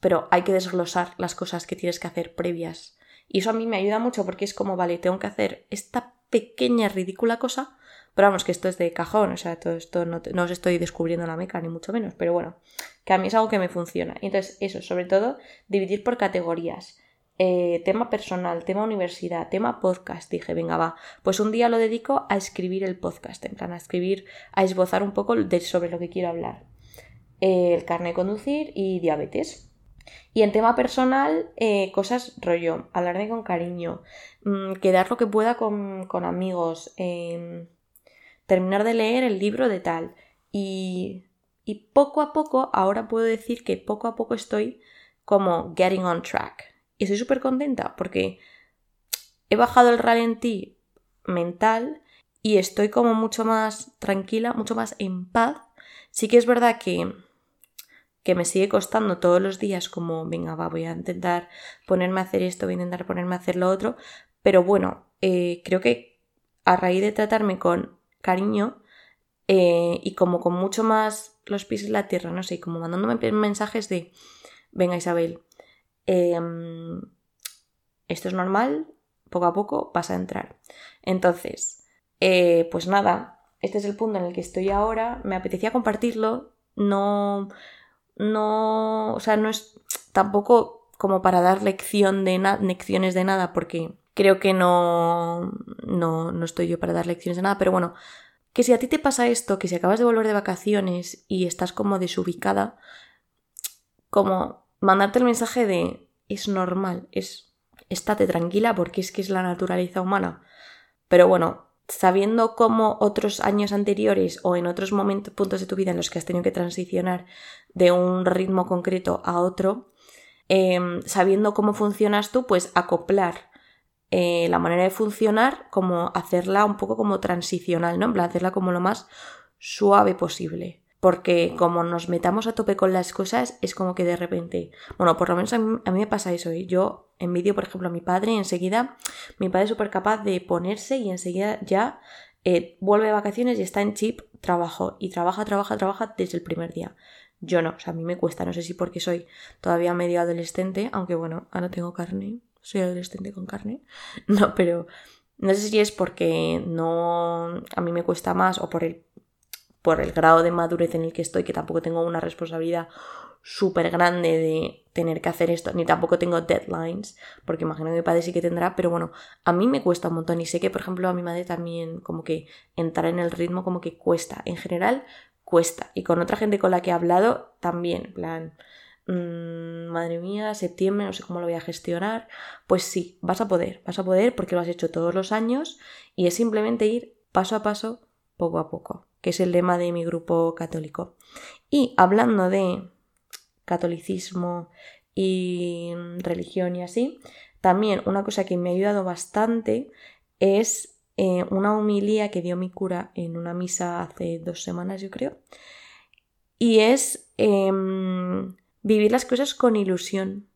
pero 0.04 0.28
hay 0.30 0.42
que 0.42 0.52
desglosar 0.52 1.14
las 1.16 1.34
cosas 1.34 1.66
que 1.66 1.76
tienes 1.76 1.98
que 1.98 2.06
hacer 2.06 2.34
previas. 2.34 2.98
Y 3.26 3.38
eso 3.38 3.48
a 3.48 3.54
mí 3.54 3.66
me 3.66 3.78
ayuda 3.78 3.98
mucho 3.98 4.26
porque 4.26 4.44
es 4.44 4.52
como, 4.52 4.76
vale, 4.76 4.98
tengo 4.98 5.18
que 5.18 5.26
hacer 5.26 5.66
esta 5.70 6.12
pequeña, 6.28 6.90
ridícula 6.90 7.38
cosa, 7.38 7.78
pero 8.14 8.28
vamos, 8.28 8.44
que 8.44 8.52
esto 8.52 8.68
es 8.68 8.76
de 8.76 8.92
cajón, 8.92 9.32
o 9.32 9.38
sea, 9.38 9.58
todo 9.58 9.76
esto 9.76 10.04
no, 10.04 10.20
os 10.42 10.50
estoy 10.50 10.76
descubriendo 10.76 11.26
la 11.26 11.38
meca, 11.38 11.58
ni 11.62 11.70
mucho 11.70 11.90
menos, 11.90 12.12
pero 12.18 12.34
bueno, 12.34 12.56
que 13.06 13.14
a 13.14 13.18
mí 13.18 13.28
es 13.28 13.34
algo 13.34 13.48
que 13.48 13.58
me 13.58 13.70
funciona. 13.70 14.14
Y 14.20 14.26
entonces, 14.26 14.58
eso, 14.60 14.82
sobre 14.82 15.06
todo, 15.06 15.38
dividir 15.68 16.04
por 16.04 16.18
categorías. 16.18 16.98
Eh, 17.38 17.80
tema 17.86 18.10
personal, 18.10 18.66
tema 18.66 18.84
universidad, 18.84 19.48
tema 19.48 19.80
podcast, 19.80 20.30
dije, 20.30 20.52
venga, 20.52 20.76
va, 20.76 20.96
pues 21.22 21.40
un 21.40 21.50
día 21.50 21.70
lo 21.70 21.78
dedico 21.78 22.26
a 22.28 22.36
escribir 22.36 22.84
el 22.84 22.98
podcast, 22.98 23.42
en 23.46 23.54
plan, 23.54 23.72
a 23.72 23.78
escribir, 23.78 24.26
a 24.52 24.64
esbozar 24.64 25.02
un 25.02 25.12
poco 25.12 25.34
de, 25.34 25.60
sobre 25.60 25.88
lo 25.88 25.98
que 25.98 26.10
quiero 26.10 26.28
hablar. 26.28 26.66
el 27.40 27.86
carne 27.86 28.08
de 28.08 28.14
conducir 28.14 28.70
y 28.74 29.00
diabetes. 29.00 29.70
Y 30.32 30.42
en 30.42 30.52
tema 30.52 30.74
personal, 30.74 31.50
eh, 31.56 31.90
cosas 31.92 32.34
rollo, 32.40 32.88
hablarme 32.92 33.28
con 33.28 33.42
cariño, 33.42 34.02
mm, 34.44 34.74
quedar 34.74 35.10
lo 35.10 35.16
que 35.16 35.26
pueda 35.26 35.56
con, 35.56 36.08
amigos, 36.24 36.92
em, 36.96 37.68
terminar 38.46 38.84
de 38.84 38.94
leer 38.94 39.24
el 39.24 39.38
libro 39.38 39.68
de 39.68 39.80
tal. 39.80 40.14
Y, 40.52 41.24
y 41.64 41.90
poco 41.92 42.20
a 42.20 42.32
poco, 42.32 42.70
ahora 42.72 43.08
puedo 43.08 43.24
decir 43.24 43.64
que 43.64 43.76
poco 43.76 44.08
a 44.08 44.16
poco 44.16 44.34
estoy 44.34 44.80
como 45.24 45.74
getting 45.76 46.04
on 46.04 46.22
track. 46.22 46.74
Y 46.98 47.04
estoy 47.04 47.18
súper 47.18 47.40
contenta 47.40 47.96
porque 47.96 48.38
he 49.50 49.56
bajado 49.56 49.90
el 49.90 49.98
ralentí 49.98 50.78
mental 51.26 52.02
y 52.42 52.58
estoy 52.58 52.90
como 52.90 53.14
mucho 53.14 53.44
más 53.44 53.96
tranquila, 53.98 54.52
mucho 54.52 54.74
más 54.74 54.94
en 54.98 55.30
paz. 55.30 55.56
Sí 56.10 56.28
que 56.28 56.36
es 56.36 56.46
verdad 56.46 56.78
que 56.78 57.12
que 58.24 58.34
me 58.34 58.44
sigue 58.44 58.68
costando 58.68 59.18
todos 59.18 59.40
los 59.40 59.58
días 59.60 59.88
como, 59.88 60.26
venga, 60.26 60.56
va, 60.56 60.68
voy 60.68 60.86
a 60.86 60.92
intentar 60.92 61.48
ponerme 61.86 62.20
a 62.20 62.24
hacer 62.24 62.42
esto, 62.42 62.66
voy 62.66 62.72
a 62.72 62.78
intentar 62.78 63.06
ponerme 63.06 63.36
a 63.36 63.38
hacer 63.38 63.54
lo 63.54 63.68
otro, 63.68 63.96
pero 64.42 64.64
bueno, 64.64 65.06
eh, 65.20 65.62
creo 65.64 65.80
que 65.80 66.20
a 66.64 66.76
raíz 66.76 67.02
de 67.02 67.12
tratarme 67.12 67.58
con 67.58 67.98
cariño 68.22 68.82
eh, 69.46 70.00
y 70.02 70.14
como 70.14 70.40
con 70.40 70.54
mucho 70.54 70.82
más 70.82 71.38
los 71.44 71.66
pies 71.66 71.84
en 71.84 71.92
la 71.92 72.08
tierra, 72.08 72.30
no 72.30 72.42
sé, 72.42 72.58
como 72.60 72.80
mandándome 72.80 73.30
mensajes 73.32 73.90
de, 73.90 74.10
venga 74.72 74.96
Isabel, 74.96 75.40
em, 76.06 77.02
esto 78.08 78.28
es 78.28 78.34
normal, 78.34 78.86
poco 79.28 79.46
a 79.46 79.52
poco 79.52 79.90
vas 79.94 80.10
a 80.10 80.14
entrar. 80.14 80.56
Entonces, 81.02 81.86
eh, 82.20 82.68
pues 82.72 82.86
nada, 82.86 83.42
este 83.60 83.78
es 83.78 83.84
el 83.84 83.96
punto 83.96 84.18
en 84.18 84.24
el 84.24 84.32
que 84.32 84.40
estoy 84.40 84.70
ahora, 84.70 85.20
me 85.24 85.36
apetecía 85.36 85.72
compartirlo, 85.72 86.54
no 86.76 87.48
no, 88.16 89.14
o 89.14 89.20
sea, 89.20 89.36
no 89.36 89.48
es 89.48 89.80
tampoco 90.12 90.88
como 90.98 91.22
para 91.22 91.40
dar 91.40 91.62
lección 91.62 92.24
de 92.24 92.38
lecciones 92.60 93.14
de 93.14 93.24
nada, 93.24 93.52
porque 93.52 93.94
creo 94.14 94.38
que 94.38 94.52
no, 94.52 95.52
no, 95.84 96.32
no 96.32 96.44
estoy 96.44 96.68
yo 96.68 96.78
para 96.78 96.92
dar 96.92 97.06
lecciones 97.06 97.36
de 97.36 97.42
nada, 97.42 97.58
pero 97.58 97.72
bueno, 97.72 97.94
que 98.52 98.62
si 98.62 98.72
a 98.72 98.78
ti 98.78 98.86
te 98.86 99.00
pasa 99.00 99.26
esto, 99.26 99.58
que 99.58 99.68
si 99.68 99.74
acabas 99.74 99.98
de 99.98 100.04
volver 100.04 100.26
de 100.26 100.32
vacaciones 100.32 101.24
y 101.28 101.46
estás 101.46 101.72
como 101.72 101.98
desubicada, 101.98 102.78
como 104.10 104.66
mandarte 104.80 105.18
el 105.18 105.24
mensaje 105.24 105.66
de 105.66 106.08
es 106.28 106.48
normal, 106.48 107.08
es 107.10 107.52
estate 107.88 108.26
tranquila 108.26 108.74
porque 108.74 109.00
es 109.00 109.10
que 109.12 109.20
es 109.20 109.28
la 109.28 109.42
naturaleza 109.42 110.00
humana. 110.00 110.42
Pero 111.08 111.28
bueno, 111.28 111.63
sabiendo 111.88 112.54
cómo 112.54 112.96
otros 113.00 113.40
años 113.40 113.72
anteriores 113.72 114.40
o 114.42 114.56
en 114.56 114.66
otros 114.66 114.92
momentos, 114.92 115.34
puntos 115.34 115.60
de 115.60 115.66
tu 115.66 115.76
vida 115.76 115.90
en 115.90 115.96
los 115.96 116.10
que 116.10 116.18
has 116.18 116.24
tenido 116.24 116.42
que 116.42 116.50
transicionar 116.50 117.26
de 117.74 117.92
un 117.92 118.24
ritmo 118.24 118.66
concreto 118.66 119.22
a 119.24 119.40
otro, 119.40 119.92
em, 120.48 121.02
sabiendo 121.02 121.54
cómo 121.54 121.74
funcionas 121.74 122.30
tú, 122.30 122.46
pues 122.46 122.70
acoplar 122.74 123.50
eh, 124.10 124.48
la 124.48 124.60
manera 124.60 124.84
de 124.84 124.90
funcionar, 124.90 125.68
como 125.70 126.12
hacerla 126.14 126.64
un 126.64 126.76
poco 126.76 126.96
como 126.96 127.18
transicional, 127.20 127.98
¿no? 127.98 128.06
En 128.06 128.12
plan, 128.12 128.28
hacerla 128.28 128.52
como 128.52 128.70
lo 128.70 128.78
más 128.80 129.08
suave 129.58 130.14
posible 130.14 130.83
porque 131.04 131.54
como 131.58 131.84
nos 131.84 132.08
metamos 132.08 132.46
a 132.46 132.54
tope 132.54 132.76
con 132.76 132.94
las 132.94 133.12
cosas, 133.12 133.58
es 133.60 133.74
como 133.74 133.94
que 133.94 134.04
de 134.04 134.16
repente, 134.16 134.70
bueno, 134.96 135.18
por 135.18 135.28
lo 135.28 135.36
menos 135.36 135.52
a 135.52 135.58
mí, 135.58 135.78
me 135.92 136.06
pasa 136.06 136.32
eso, 136.32 136.48
¿eh? 136.48 136.64
yo 136.64 137.12
envidio, 137.18 137.54
por 137.54 137.64
ejemplo, 137.64 137.90
a 137.90 137.92
mi 137.92 138.00
padre, 138.00 138.34
enseguida, 138.34 138.96
mi 139.38 139.50
padre 139.50 139.64
es 139.64 139.68
súper 139.68 139.90
capaz 139.90 140.24
de 140.24 140.40
ponerse 140.40 140.96
y 140.96 141.10
enseguida 141.10 141.60
ya 141.60 142.00
eh, 142.42 142.78
vuelve 142.80 143.08
de 143.08 143.12
vacaciones 143.12 143.58
y 143.58 143.62
está 143.62 143.82
en 143.82 143.92
chip 143.92 144.22
trabajo, 144.40 144.96
y 144.98 145.10
trabaja, 145.10 145.44
trabaja, 145.44 145.76
trabaja 145.76 146.14
desde 146.16 146.38
el 146.38 146.42
primer 146.42 146.72
día. 146.72 146.96
Yo 147.40 147.60
no, 147.60 147.74
o 147.76 147.78
sea, 147.78 147.92
a 147.92 147.96
mí 147.96 148.02
me 148.02 148.16
cuesta, 148.16 148.46
no 148.46 148.54
sé 148.54 148.62
si 148.62 148.72
porque 148.72 148.98
soy 148.98 149.26
todavía 149.60 149.92
medio 149.92 150.22
adolescente, 150.22 150.88
aunque 150.94 151.16
bueno, 151.16 151.48
ahora 151.50 151.70
tengo 151.70 151.92
carne, 151.92 152.40
soy 152.62 152.80
adolescente 152.80 153.30
con 153.34 153.44
carne, 153.44 153.82
no, 154.26 154.54
pero 154.54 154.86
no 155.36 155.52
sé 155.52 155.68
si 155.68 155.78
es 155.78 155.92
porque 155.92 156.64
no, 156.66 157.62
a 157.76 157.80
mí 157.82 157.92
me 157.92 158.04
cuesta 158.04 158.32
más 158.32 158.58
o 158.58 158.70
por 158.70 158.84
el 158.84 159.04
por 159.84 160.00
el 160.00 160.12
grado 160.12 160.42
de 160.42 160.50
madurez 160.50 160.94
en 160.94 161.04
el 161.04 161.12
que 161.12 161.20
estoy, 161.20 161.44
que 161.44 161.52
tampoco 161.52 161.82
tengo 161.82 162.02
una 162.06 162.18
responsabilidad 162.18 162.88
súper 163.42 163.90
grande 163.90 164.30
de 164.30 164.86
tener 164.94 165.20
que 165.20 165.28
hacer 165.28 165.50
esto, 165.50 165.74
ni 165.74 165.84
tampoco 165.84 166.18
tengo 166.18 166.40
deadlines, 166.40 167.18
porque 167.44 167.64
imagino 167.64 167.90
que 167.90 167.96
mi 167.96 168.00
padre 168.00 168.22
sí 168.22 168.32
que 168.32 168.40
tendrá, 168.40 168.76
pero 168.76 168.88
bueno, 168.88 169.12
a 169.44 169.52
mí 169.52 169.66
me 169.68 169.82
cuesta 169.82 170.08
un 170.08 170.14
montón. 170.14 170.40
Y 170.40 170.46
sé 170.46 170.58
que, 170.58 170.70
por 170.70 170.80
ejemplo, 170.80 171.06
a 171.06 171.12
mi 171.12 171.22
madre 171.22 171.44
también 171.44 172.00
como 172.00 172.24
que 172.24 172.46
entrar 172.76 173.04
en 173.12 173.18
el 173.18 173.30
ritmo 173.30 173.62
como 173.62 173.82
que 173.82 173.98
cuesta, 173.98 174.40
en 174.46 174.56
general 174.56 175.04
cuesta, 175.44 175.90
y 175.92 176.02
con 176.02 176.18
otra 176.18 176.38
gente 176.38 176.58
con 176.58 176.70
la 176.70 176.80
que 176.80 176.88
he 176.88 176.94
hablado 176.94 177.54
también, 177.60 178.14
plan, 178.14 178.54
mmm, 179.06 179.92
madre 179.92 180.18
mía, 180.18 180.54
septiembre, 180.54 181.04
no 181.04 181.12
sé 181.12 181.24
cómo 181.24 181.40
lo 181.40 181.46
voy 181.46 181.56
a 181.56 181.60
gestionar, 181.60 182.28
pues 182.66 182.84
sí, 182.84 183.18
vas 183.20 183.42
a 183.42 183.48
poder, 183.48 183.82
vas 183.84 183.98
a 183.98 184.04
poder 184.04 184.34
porque 184.34 184.54
lo 184.54 184.62
has 184.62 184.68
hecho 184.68 184.90
todos 184.90 185.14
los 185.14 185.30
años 185.30 185.78
y 186.16 186.26
es 186.26 186.32
simplemente 186.32 186.86
ir 186.86 187.18
paso 187.32 187.54
a 187.54 187.62
paso, 187.62 188.00
poco 188.38 188.58
a 188.58 188.70
poco, 188.70 189.06
que 189.24 189.30
es 189.30 189.40
el 189.40 189.52
lema 189.52 189.78
de 189.78 189.90
mi 189.90 190.04
grupo 190.04 190.54
católico. 190.54 191.16
Y 191.70 191.94
hablando 191.96 192.50
de 192.50 192.90
catolicismo 193.64 194.68
y 195.14 195.94
religión 196.18 196.76
y 196.76 196.82
así, 196.82 197.20
también 197.62 198.02
una 198.04 198.22
cosa 198.22 198.44
que 198.44 198.58
me 198.58 198.68
ha 198.68 198.74
ayudado 198.74 199.02
bastante 199.02 199.90
es 200.40 200.98
eh, 201.16 201.46
una 201.48 201.74
humilía 201.74 202.30
que 202.30 202.42
dio 202.42 202.54
mi 202.58 202.68
cura 202.68 203.12
en 203.14 203.38
una 203.38 203.54
misa 203.54 204.02
hace 204.02 204.40
dos 204.40 204.62
semanas, 204.62 205.00
yo 205.00 205.08
creo. 205.08 205.38
Y 206.58 206.80
es 206.80 207.32
em, 207.38 208.56
vivir 208.82 209.10
las 209.10 209.24
cosas 209.24 209.54
con 209.54 209.74
ilusión. 209.74 210.50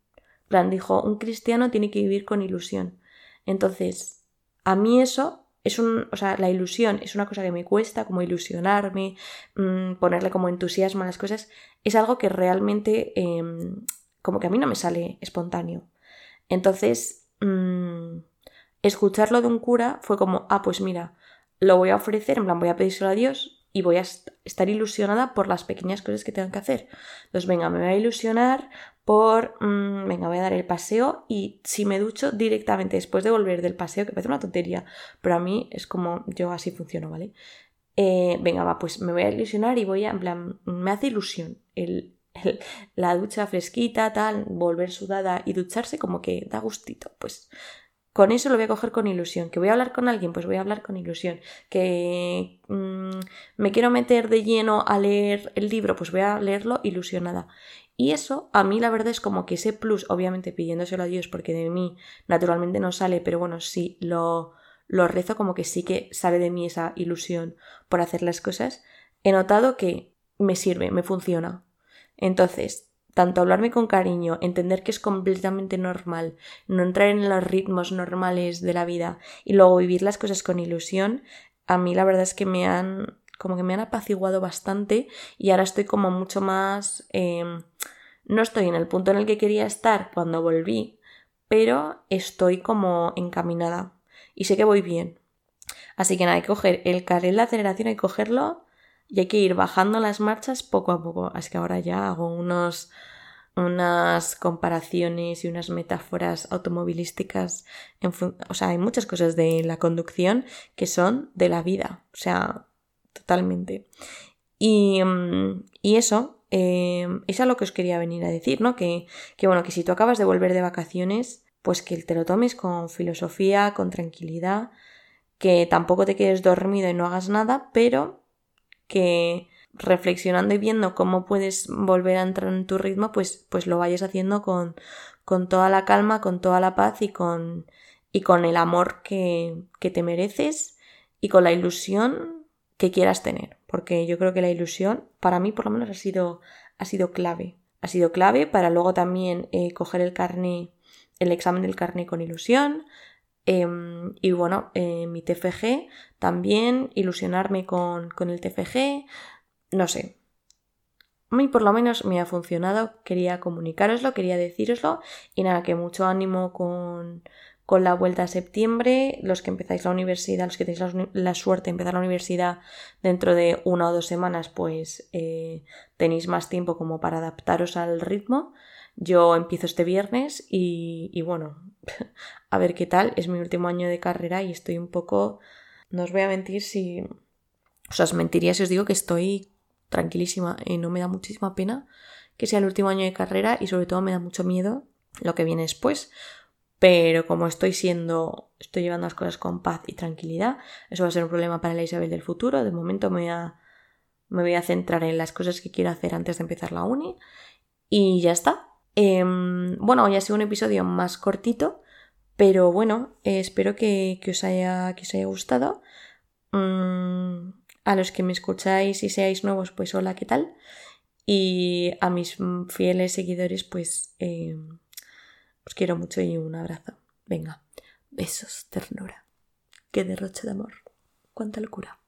plan, 0.49 0.69
dijo, 0.69 1.01
un 1.03 1.17
cristiano 1.17 1.71
tiene 1.71 1.91
que 1.91 2.03
vivir 2.03 2.27
con 2.27 2.43
ilusión. 2.43 2.99
Entonces, 3.47 4.27
a 4.65 4.77
mí 4.77 5.01
eso 5.01 5.48
es 5.69 5.79
un, 5.79 6.09
o 6.11 6.17
sea, 6.17 6.37
la 6.39 6.51
ilusión 6.51 6.99
es 7.03 7.15
una 7.15 7.27
cosa 7.27 7.43
que 7.43 7.53
me 7.53 7.65
cuesta, 7.65 8.05
como 8.05 8.23
ilusionarme, 8.23 9.17
mm, 9.55 9.95
ponerle 9.95 10.31
como 10.31 10.49
entusiasmo 10.49 11.03
a 11.03 11.07
las 11.07 11.19
cosas, 11.19 11.49
es 11.85 11.95
algo 11.95 12.19
que 12.19 12.29
realmente 12.29 13.13
em, 13.15 13.87
como 14.23 14.41
que 14.41 14.49
a 14.49 14.51
mí 14.51 14.59
no 14.59 14.67
me 14.67 14.75
sale 14.75 15.19
espontáneo. 15.21 15.83
Entonces, 16.49 17.29
mm, 17.41 18.19
escucharlo 18.83 19.41
de 19.43 19.49
un 19.49 19.59
cura 19.59 20.01
fue 20.03 20.17
como, 20.17 20.47
ah, 20.51 20.63
pues 20.63 20.81
mira, 20.81 21.15
lo 21.61 21.77
voy 21.77 21.91
a 21.91 21.97
ofrecer, 21.97 22.39
en 22.39 22.45
plan, 22.45 22.61
voy 22.61 22.69
a 22.69 22.77
pedírselo 22.77 23.11
a 23.11 23.15
Dios 23.15 23.58
y 23.73 23.83
voy 23.83 23.97
a 23.97 24.01
estar 24.01 24.69
ilusionada 24.69 25.35
por 25.35 25.49
las 25.49 25.65
pequeñas 25.65 26.03
cosas 26.03 26.25
que 26.25 26.33
tengan 26.33 26.53
que 26.53 26.59
hacer. 26.59 26.89
Entonces, 27.27 27.47
venga, 27.49 27.71
me 27.71 27.79
voy 27.79 27.89
a 27.89 27.97
ilusionar 27.97 28.71
por, 29.05 29.55
mm, 29.61 30.09
venga, 30.09 30.29
voy 30.29 30.39
a 30.39 30.43
dar 30.43 30.53
el 30.53 30.67
paseo 30.67 31.25
y 31.29 31.61
si 31.65 31.85
me 31.85 31.99
ducho 31.99 32.33
directamente 32.33 32.97
después 32.97 33.25
de 33.25 33.31
volver 33.31 33.63
del 33.63 33.75
paseo, 33.75 34.07
que 34.07 34.13
parece 34.13 34.29
una 34.29 34.41
tontería, 34.41 34.85
pero 35.21 35.37
a 35.37 35.41
mí 35.41 35.69
es 35.73 35.87
como 35.87 36.25
yo 36.29 36.51
así 36.51 36.71
funciono, 36.71 37.11
¿vale? 37.11 37.33
Eh, 37.97 38.39
venga, 38.41 38.65
va, 38.65 38.79
pues 38.79 39.01
me 39.01 39.13
voy 39.13 39.23
a 39.23 39.31
ilusionar 39.31 39.79
y 39.79 39.85
voy 39.85 40.05
a, 40.05 40.11
en 40.11 40.21
plan, 40.21 40.61
me 40.65 40.91
hace 40.91 41.09
ilusión 41.09 41.59
el, 41.75 42.19
la 42.95 43.17
ducha 43.17 43.47
fresquita, 43.47 44.13
tal, 44.13 44.45
volver 44.47 44.91
sudada 44.91 45.43
y 45.45 45.53
ducharse 45.53 45.99
como 45.99 46.23
que 46.23 46.47
da 46.51 46.61
gustito, 46.61 47.13
pues 47.19 47.51
con 48.19 48.33
eso 48.33 48.49
lo 48.49 48.57
voy 48.57 48.65
a 48.65 48.67
coger 48.69 48.91
con 48.91 49.07
ilusión. 49.07 49.49
Que 49.49 49.61
voy 49.61 49.69
a 49.69 49.73
hablar 49.75 49.93
con 49.93 50.09
alguien, 50.09 50.33
pues 50.33 50.45
voy 50.45 50.57
a 50.57 50.61
hablar 50.61 50.83
con 50.83 50.97
ilusión. 50.97 51.39
Que 51.69 52.59
mm, 52.67 53.21
me 53.57 53.71
quiero 53.71 53.91
meter 53.91 54.29
de 54.29 54.43
lleno 54.43 54.83
a 54.85 54.99
leer 54.99 55.53
el 55.55 55.69
libro, 55.69 55.95
pues 55.95 56.11
voy 56.11 56.23
a 56.23 56.41
leerlo 56.41 56.81
ilusionada. 56.83 57.47
Y 57.97 58.11
eso 58.11 58.51
a 58.53 58.65
mí 58.65 58.81
la 58.81 58.91
verdad 58.91 59.07
es 59.07 59.21
como 59.21 59.47
que 59.47 59.55
ese 59.55 59.73
plus, 59.73 60.05
obviamente 60.09 60.51
pidiéndoselo 60.51 61.05
a 61.05 61.07
Dios 61.07 61.29
porque 61.29 61.53
de 61.53 61.71
mí 61.71 61.97
naturalmente 62.27 62.81
no 62.81 62.91
sale, 62.91 63.21
pero 63.21 63.39
bueno, 63.39 63.61
sí 63.61 63.99
lo, 64.01 64.55
lo 64.89 65.07
rezo 65.07 65.37
como 65.37 65.55
que 65.55 65.63
sí 65.63 65.85
que 65.85 66.09
sale 66.11 66.41
de 66.41 66.51
mí 66.51 66.67
esa 66.67 66.95
ilusión 66.97 67.55
por 67.89 68.01
hacer 68.01 68.23
las 68.23 68.41
cosas. 68.41 68.83
He 69.23 69.31
notado 69.31 69.77
que 69.77 70.13
me 70.39 70.57
sirve, 70.57 70.91
me 70.91 71.05
funciona. 71.05 71.65
Entonces, 72.17 72.88
tanto 73.19 73.41
hablarme 73.41 73.73
con 73.73 73.89
cariño, 73.89 74.39
entender 74.43 74.85
que 74.85 74.93
es 74.93 75.01
completamente 75.01 75.77
normal, 75.77 76.37
no 76.69 76.85
entrar 76.85 77.09
en 77.09 77.29
los 77.29 77.43
ritmos 77.43 77.91
normales 77.91 78.61
de 78.61 78.73
la 78.73 78.85
vida 78.85 79.19
y 79.45 79.55
luego 79.55 79.79
vivir 79.79 80.03
las 80.03 80.19
cosas 80.19 80.45
con 80.45 80.61
ilusión, 80.61 81.25
a 81.67 81.79
mí 81.79 81.97
la 81.97 82.05
verdad 82.05 82.23
es 82.23 82.33
que 82.33 82.47
me 82.47 82.69
han 82.69 83.19
como 83.37 83.57
que 83.57 83.65
me 83.65 83.75
han 83.75 83.81
apaciguado 83.81 84.41
bastante 84.41 85.09
y 85.37 85.51
ahora 85.51 85.65
estoy 85.65 85.83
como 85.83 86.13
mucho 86.13 86.41
más 86.41 87.09
em, 87.13 87.65
no 88.25 88.41
estoy 88.41 88.69
en 88.69 88.77
el 88.77 88.87
punto 88.87 89.11
en 89.11 89.17
el 89.17 89.27
que 89.27 89.37
quería 89.37 89.67
estar 89.67 90.13
cuando 90.15 90.41
volví, 90.41 91.01
pero 91.49 92.05
estoy 92.11 92.59
como 92.59 93.15
encaminada 93.17 93.95
y 94.37 94.45
sé 94.45 94.57
que 94.57 94.63
voy 94.63 94.81
bien. 94.81 95.19
Así 95.97 96.17
que 96.17 96.25
nada, 96.25 96.37
hay 96.37 96.43
que 96.43 96.55
coger 96.55 96.83
el 96.85 97.05
carril 97.05 97.35
de 97.35 97.43
aceleración, 97.43 97.89
hay 97.89 97.95
que 97.95 98.03
cogerlo 98.03 98.68
y 99.09 99.21
hay 99.21 99.27
que 99.27 99.39
ir 99.39 99.55
bajando 99.55 100.01
las 100.01 100.21
marchas 100.21 100.63
poco 100.63 100.93
a 100.93 101.03
poco. 101.03 101.31
Así 101.35 101.51
que 101.51 101.59
ahora 101.59 101.81
ya 101.81 102.09
hago 102.09 102.29
unos, 102.29 102.91
unas 103.57 104.37
comparaciones 104.37 105.45
y 105.45 105.49
unas 105.49 105.71
metáforas 105.71 106.49
automovilísticas. 106.53 107.65
o 108.49 108.55
sea, 108.55 108.69
hay 108.69 108.79
muchas 108.79 109.07
cosas 109.07 109.35
de 109.35 109.63
la 109.65 109.79
conducción 109.79 110.45
que 110.77 110.87
son 110.87 111.31
de 111.35 111.49
la 111.49 111.63
vida. 111.63 112.05
O 112.13 112.17
sea, 112.17 112.67
totalmente. 113.13 113.89
Y, 114.59 115.03
mm, 115.03 115.65
y 115.83 115.97
eso 115.97 116.39
eh, 116.51 117.09
es 117.27 117.41
a 117.41 117.47
lo 117.47 117.57
que 117.57 117.65
os 117.65 117.73
quería 117.73 117.99
venir 117.99 118.25
a 118.25 118.29
decir, 118.29 118.61
¿no? 118.61 118.77
Que, 118.77 119.07
que 119.37 119.47
bueno, 119.47 119.63
que 119.63 119.73
si 119.73 119.85
tú 119.85 119.93
acabas 119.93 120.19
de 120.19 120.25
volver 120.25 120.53
de 120.53 120.63
vacaciones, 120.63 121.45
pues 121.63 121.83
que 121.83 121.97
te 121.99 122.15
lo 122.15 122.25
tomes 122.25 122.55
con 122.55 122.89
filosofía, 122.89 123.75
con 123.75 123.91
tranquilidad, 123.91 124.71
que 125.39 125.67
tampoco 125.67 126.05
te 126.05 126.17
quedes 126.17 126.43
dormido 126.43 126.89
y 126.89 126.95
no 126.95 127.07
hagas 127.07 127.29
nada, 127.29 127.71
pero 127.73 128.23
que 128.89 129.49
reflexionando 129.75 130.55
y 130.55 130.59
viendo 130.59 130.95
cómo 130.95 131.25
puedes 131.25 131.69
volver 131.69 132.17
a 132.17 132.23
entrar 132.23 132.53
en 132.53 132.67
tu 132.67 132.79
ritmo, 132.79 133.13
pues, 133.13 133.47
pues 133.49 133.67
lo 133.67 133.79
vayas 133.79 134.03
haciendo 134.03 134.43
con, 134.43 134.75
con 135.25 135.49
toda 135.49 135.69
la 135.69 135.85
calma, 135.85 136.21
con 136.21 136.41
toda 136.41 136.59
la 136.59 136.75
paz 136.75 137.01
y 137.03 137.11
con, 137.11 137.67
y 138.11 138.23
con 138.23 138.45
el 138.45 138.57
amor 138.57 139.03
que, 139.03 139.63
que 139.79 139.91
te 139.91 140.03
mereces 140.03 140.79
y 141.21 141.29
con 141.29 141.45
la 141.45 141.53
ilusión 141.53 142.47
que 142.77 142.91
quieras 142.91 143.23
tener. 143.23 143.59
Porque 143.67 144.07
yo 144.07 144.19
creo 144.19 144.33
que 144.33 144.43
la 144.43 144.51
ilusión, 144.51 145.05
para 145.21 145.41
mí 145.41 145.53
por 145.53 145.67
lo 145.67 145.71
menos, 145.71 145.91
ha 145.91 145.95
sido, 145.95 146.41
ha 146.79 146.85
sido 146.85 147.13
clave. 147.13 147.57
Ha 147.81 147.89
sido 147.89 148.11
clave 148.11 148.47
para 148.47 148.71
luego 148.71 148.95
también 148.95 149.49
eh, 149.53 149.73
coger 149.73 150.01
el 150.01 150.13
carné, 150.13 150.73
el 151.19 151.31
examen 151.31 151.63
del 151.63 151.77
carné 151.77 152.07
con 152.07 152.21
ilusión, 152.21 152.85
Em, 153.51 154.15
y 154.21 154.33
bueno, 154.33 154.71
eh, 154.75 155.07
mi 155.07 155.23
TFG 155.23 155.89
también, 156.19 156.91
ilusionarme 156.95 157.65
con, 157.65 158.11
con, 158.11 158.29
el 158.29 158.43
TFG, 158.43 159.07
no 159.73 159.89
sé. 159.89 160.19
A 161.31 161.37
mí 161.37 161.49
por 161.49 161.63
lo 161.63 161.73
menos 161.73 162.05
me 162.05 162.21
ha 162.21 162.27
funcionado, 162.27 163.03
quería 163.05 163.41
comunicaroslo, 163.41 164.13
quería 164.13 164.37
deciroslo 164.37 165.01
y 165.35 165.45
nada, 165.45 165.63
que 165.63 165.75
mucho 165.75 166.05
ánimo 166.05 166.53
con, 166.53 167.23
con 167.65 167.85
la 167.85 167.95
vuelta 167.95 168.25
a 168.25 168.27
septiembre, 168.27 169.19
los 169.23 169.41
que 169.41 169.49
empezáis 169.49 169.87
la 169.87 169.93
universidad, 169.93 170.45
los 170.45 170.59
que 170.59 170.67
tenéis 170.67 170.95
la, 171.15 171.35
suerte 171.35 171.65
de 171.67 171.71
empezar 171.71 171.95
la 171.95 172.01
universidad 172.01 172.59
dentro 173.03 173.35
de 173.35 173.63
una 173.65 173.89
o 173.89 173.95
dos 173.95 174.07
semanas, 174.07 174.51
pues 174.51 175.09
eh, 175.15 175.65
tenéis 175.97 176.29
más 176.29 176.51
tiempo 176.51 176.77
como 176.77 177.01
para 177.01 177.17
adaptaros 177.17 177.79
al 177.79 178.03
ritmo. 178.03 178.53
Yo 179.01 179.37
empiezo 179.37 179.67
este 179.67 179.85
viernes 179.85 180.45
y, 180.51 181.23
bueno, 181.23 181.57
a 182.51 182.59
ver 182.59 182.75
qué 182.75 182.87
tal. 182.87 183.13
Es 183.17 183.29
mi 183.29 183.39
último 183.39 183.69
año 183.69 183.89
de 183.89 184.01
carrera 184.01 184.43
y 184.43 184.51
estoy 184.51 184.77
un 184.77 184.89
poco... 184.89 185.39
No 185.91 186.03
os 186.03 186.13
voy 186.13 186.23
a 186.23 186.29
mentir 186.29 186.63
si... 186.63 187.03
O 187.91 187.93
sea, 187.93 188.05
os 188.05 188.13
mentiría 188.13 188.55
si 188.55 188.65
os 188.65 188.69
digo 188.69 188.85
que 188.85 188.93
estoy 188.93 189.53
tranquilísima 189.89 190.57
y 190.67 190.77
no 190.79 190.91
me 190.91 191.01
da 191.01 191.09
muchísima 191.09 191.55
pena 191.55 191.87
que 192.37 192.47
sea 192.47 192.59
el 192.59 192.67
último 192.67 192.89
año 192.89 193.05
de 193.05 193.13
carrera 193.13 193.57
y 193.61 193.67
sobre 193.67 193.87
todo 193.87 194.03
me 194.03 194.13
da 194.13 194.19
mucho 194.19 194.45
miedo 194.45 194.85
lo 195.21 195.35
que 195.35 195.45
viene 195.45 195.63
después. 195.63 196.11
Pero 196.79 197.27
como 197.27 197.47
estoy 197.47 197.73
siendo, 197.73 198.51
estoy 198.59 198.83
llevando 198.83 199.07
las 199.07 199.15
cosas 199.15 199.39
con 199.39 199.63
paz 199.63 199.83
y 199.87 199.95
tranquilidad, 199.95 200.59
eso 200.91 201.05
va 201.05 201.09
a 201.09 201.13
ser 201.13 201.25
un 201.25 201.31
problema 201.31 201.61
para 201.61 201.75
la 201.75 201.83
Isabel 201.83 202.11
del 202.11 202.23
futuro. 202.23 202.63
De 202.63 202.71
momento 202.71 203.11
me 203.11 203.21
voy 203.23 203.29
a, 203.31 203.61
me 204.29 204.43
voy 204.43 204.55
a 204.55 204.63
centrar 204.63 205.03
en 205.05 205.19
las 205.19 205.33
cosas 205.33 205.61
que 205.61 205.71
quiero 205.71 205.91
hacer 205.91 206.15
antes 206.15 206.39
de 206.39 206.43
empezar 206.43 206.73
la 206.73 206.85
uni. 206.85 207.17
Y 207.89 208.21
ya 208.21 208.33
está. 208.33 208.68
Em, 209.01 209.77
bueno, 209.79 210.03
hoy 210.03 210.17
ha 210.17 210.21
sido 210.21 210.35
un 210.35 210.43
episodio 210.43 210.83
más 210.83 211.19
cortito, 211.19 211.85
pero 212.35 212.73
bueno, 212.73 213.17
eh, 213.23 213.39
espero 213.39 213.77
que, 213.77 214.19
os 214.29 214.43
haya, 214.43 214.93
que 214.97 215.03
os 215.03 215.15
haya 215.15 215.27
gustado. 215.27 215.83
Mm, 216.51 217.53
a 217.85 217.95
los 217.95 218.11
que 218.11 218.25
me 218.25 218.33
escucháis 218.33 219.05
y 219.05 219.09
seáis 219.09 219.45
nuevos, 219.45 219.71
pues 219.71 219.95
hola, 219.95 220.17
¿qué 220.17 220.27
tal? 220.27 220.53
Y 221.27 221.93
a 222.01 222.11
mis 222.11 222.39
fieles 222.71 223.13
seguidores, 223.13 223.63
pues 223.63 224.17
em, 224.19 224.81
os 225.65 225.75
quiero 225.75 225.95
mucho 225.97 226.21
y 226.21 226.37
un 226.37 226.57
abrazo. 226.57 226.95
Venga, 227.25 227.63
besos, 228.11 228.67
ternura. 228.69 229.27
Qué 229.93 230.03
derroche 230.03 230.43
de 230.43 230.51
amor. 230.51 230.73
Cuánta 231.35 231.61
locura. 231.61 232.01